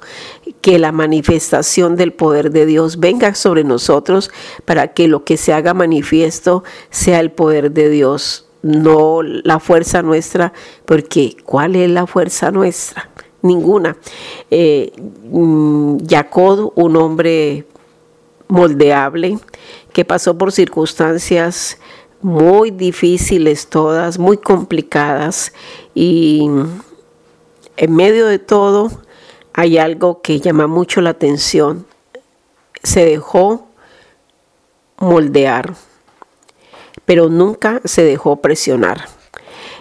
que 0.61 0.79
la 0.79 0.93
manifestación 0.93 1.97
del 1.97 2.13
poder 2.13 2.51
de 2.51 2.67
Dios 2.67 3.01
venga 3.01 3.35
sobre 3.35 3.65
nosotros 3.65 4.31
para 4.67 4.89
que 4.89 5.09
lo 5.09 5.25
que 5.25 5.39
se 5.39 5.55
haga 5.55 5.73
manifiesto 5.73 6.65
sea 6.91 7.21
el 7.21 7.31
poder 7.31 7.71
de 7.71 7.89
Dios, 7.89 8.47
no 8.61 9.23
la 9.23 9.59
fuerza 9.59 10.03
nuestra, 10.03 10.53
porque 10.85 11.35
¿cuál 11.47 11.77
es 11.77 11.89
la 11.89 12.07
fuerza 12.07 12.51
nuestra? 12.51 13.09
Ninguna. 13.43 13.97
Eh, 14.51 14.93
mm, 15.31 16.07
Jacob, 16.09 16.73
un 16.75 16.97
hombre 16.97 17.67
moldeable, 18.49 19.39
que 19.93 20.05
pasó 20.05 20.37
por 20.37 20.53
circunstancias 20.53 21.79
muy 22.23 22.71
difíciles 22.71 23.69
todas, 23.69 24.19
muy 24.19 24.37
complicadas, 24.37 25.53
y 25.95 26.49
en 27.77 27.95
medio 27.95 28.27
de 28.27 28.39
todo 28.39 28.91
hay 29.53 29.79
algo 29.79 30.23
que 30.23 30.41
llama 30.41 30.67
mucho 30.67 31.01
la 31.01 31.11
atención. 31.11 31.87
Se 32.83 33.05
dejó 33.05 33.67
moldear, 34.99 35.75
pero 37.05 37.29
nunca 37.29 37.81
se 37.85 38.03
dejó 38.03 38.37
presionar. 38.37 39.16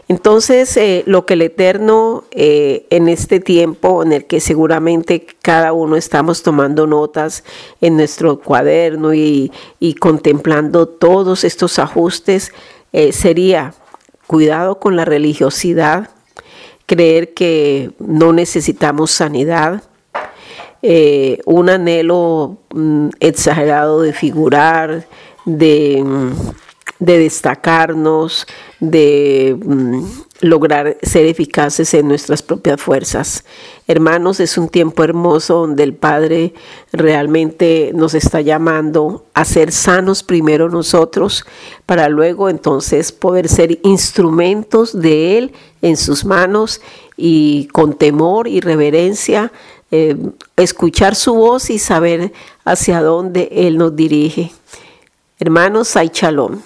Entonces, 0.07 0.77
eh, 0.77 1.03
lo 1.07 1.25
que 1.25 1.33
el 1.33 1.41
Eterno 1.41 2.25
eh, 2.31 2.85
en 2.91 3.07
este 3.07 3.39
tiempo 3.39 4.03
en 4.03 4.11
el 4.11 4.25
que 4.25 4.39
seguramente 4.39 5.25
cada 5.41 5.73
uno 5.73 5.95
estamos 5.95 6.43
tomando 6.43 6.85
notas 6.85 7.43
en 7.81 7.97
nuestro 7.97 8.39
cuaderno 8.39 9.15
y, 9.15 9.51
contemplando 9.99 10.87
todos 10.87 11.43
estos 11.43 11.79
ajustes, 11.79 12.51
eh, 12.93 13.11
sería 13.13 13.73
cuidado 14.27 14.79
con 14.79 14.95
la 14.95 15.05
religiosidad, 15.05 16.09
creer 16.85 17.33
que 17.33 17.91
no 17.97 18.31
necesitamos 18.31 19.11
sanidad, 19.11 19.83
un 21.47 21.69
anhelo 21.71 22.59
mm, 22.69 23.09
exagerado 23.19 24.01
de 24.01 24.13
figurar, 24.13 25.07
de 25.45 26.03
mm, 26.05 26.31
de 26.99 27.19
destacarnos, 27.19 28.47
de 28.79 29.57
mm, 29.63 30.05
lograr 30.41 30.97
ser 31.01 31.25
eficaces 31.25 31.93
en 31.93 32.07
nuestras 32.07 32.41
propias 32.41 32.79
fuerzas. 32.81 33.43
Hermanos, 33.87 34.39
es 34.39 34.57
un 34.57 34.69
tiempo 34.69 35.03
hermoso 35.03 35.55
donde 35.55 35.83
el 35.83 35.93
Padre 35.93 36.53
realmente 36.91 37.91
nos 37.93 38.13
está 38.13 38.41
llamando 38.41 39.25
a 39.33 39.45
ser 39.45 39.71
sanos 39.71 40.23
primero 40.23 40.69
nosotros, 40.69 41.45
para 41.85 42.09
luego 42.09 42.49
entonces 42.49 43.11
poder 43.11 43.47
ser 43.49 43.79
instrumentos 43.83 44.99
de 44.99 45.37
Él 45.37 45.53
en 45.81 45.97
sus 45.97 46.25
manos 46.25 46.81
y 47.17 47.67
con 47.67 47.93
temor 47.93 48.47
y 48.47 48.59
reverencia 48.61 49.51
eh, 49.91 50.17
escuchar 50.57 51.15
su 51.15 51.35
voz 51.35 51.69
y 51.69 51.77
saber 51.77 52.33
hacia 52.63 53.01
dónde 53.01 53.49
Él 53.51 53.77
nos 53.77 53.95
dirige. 53.95 54.51
Hermanos, 55.39 55.95
hay 55.95 56.09
shalom. 56.13 56.61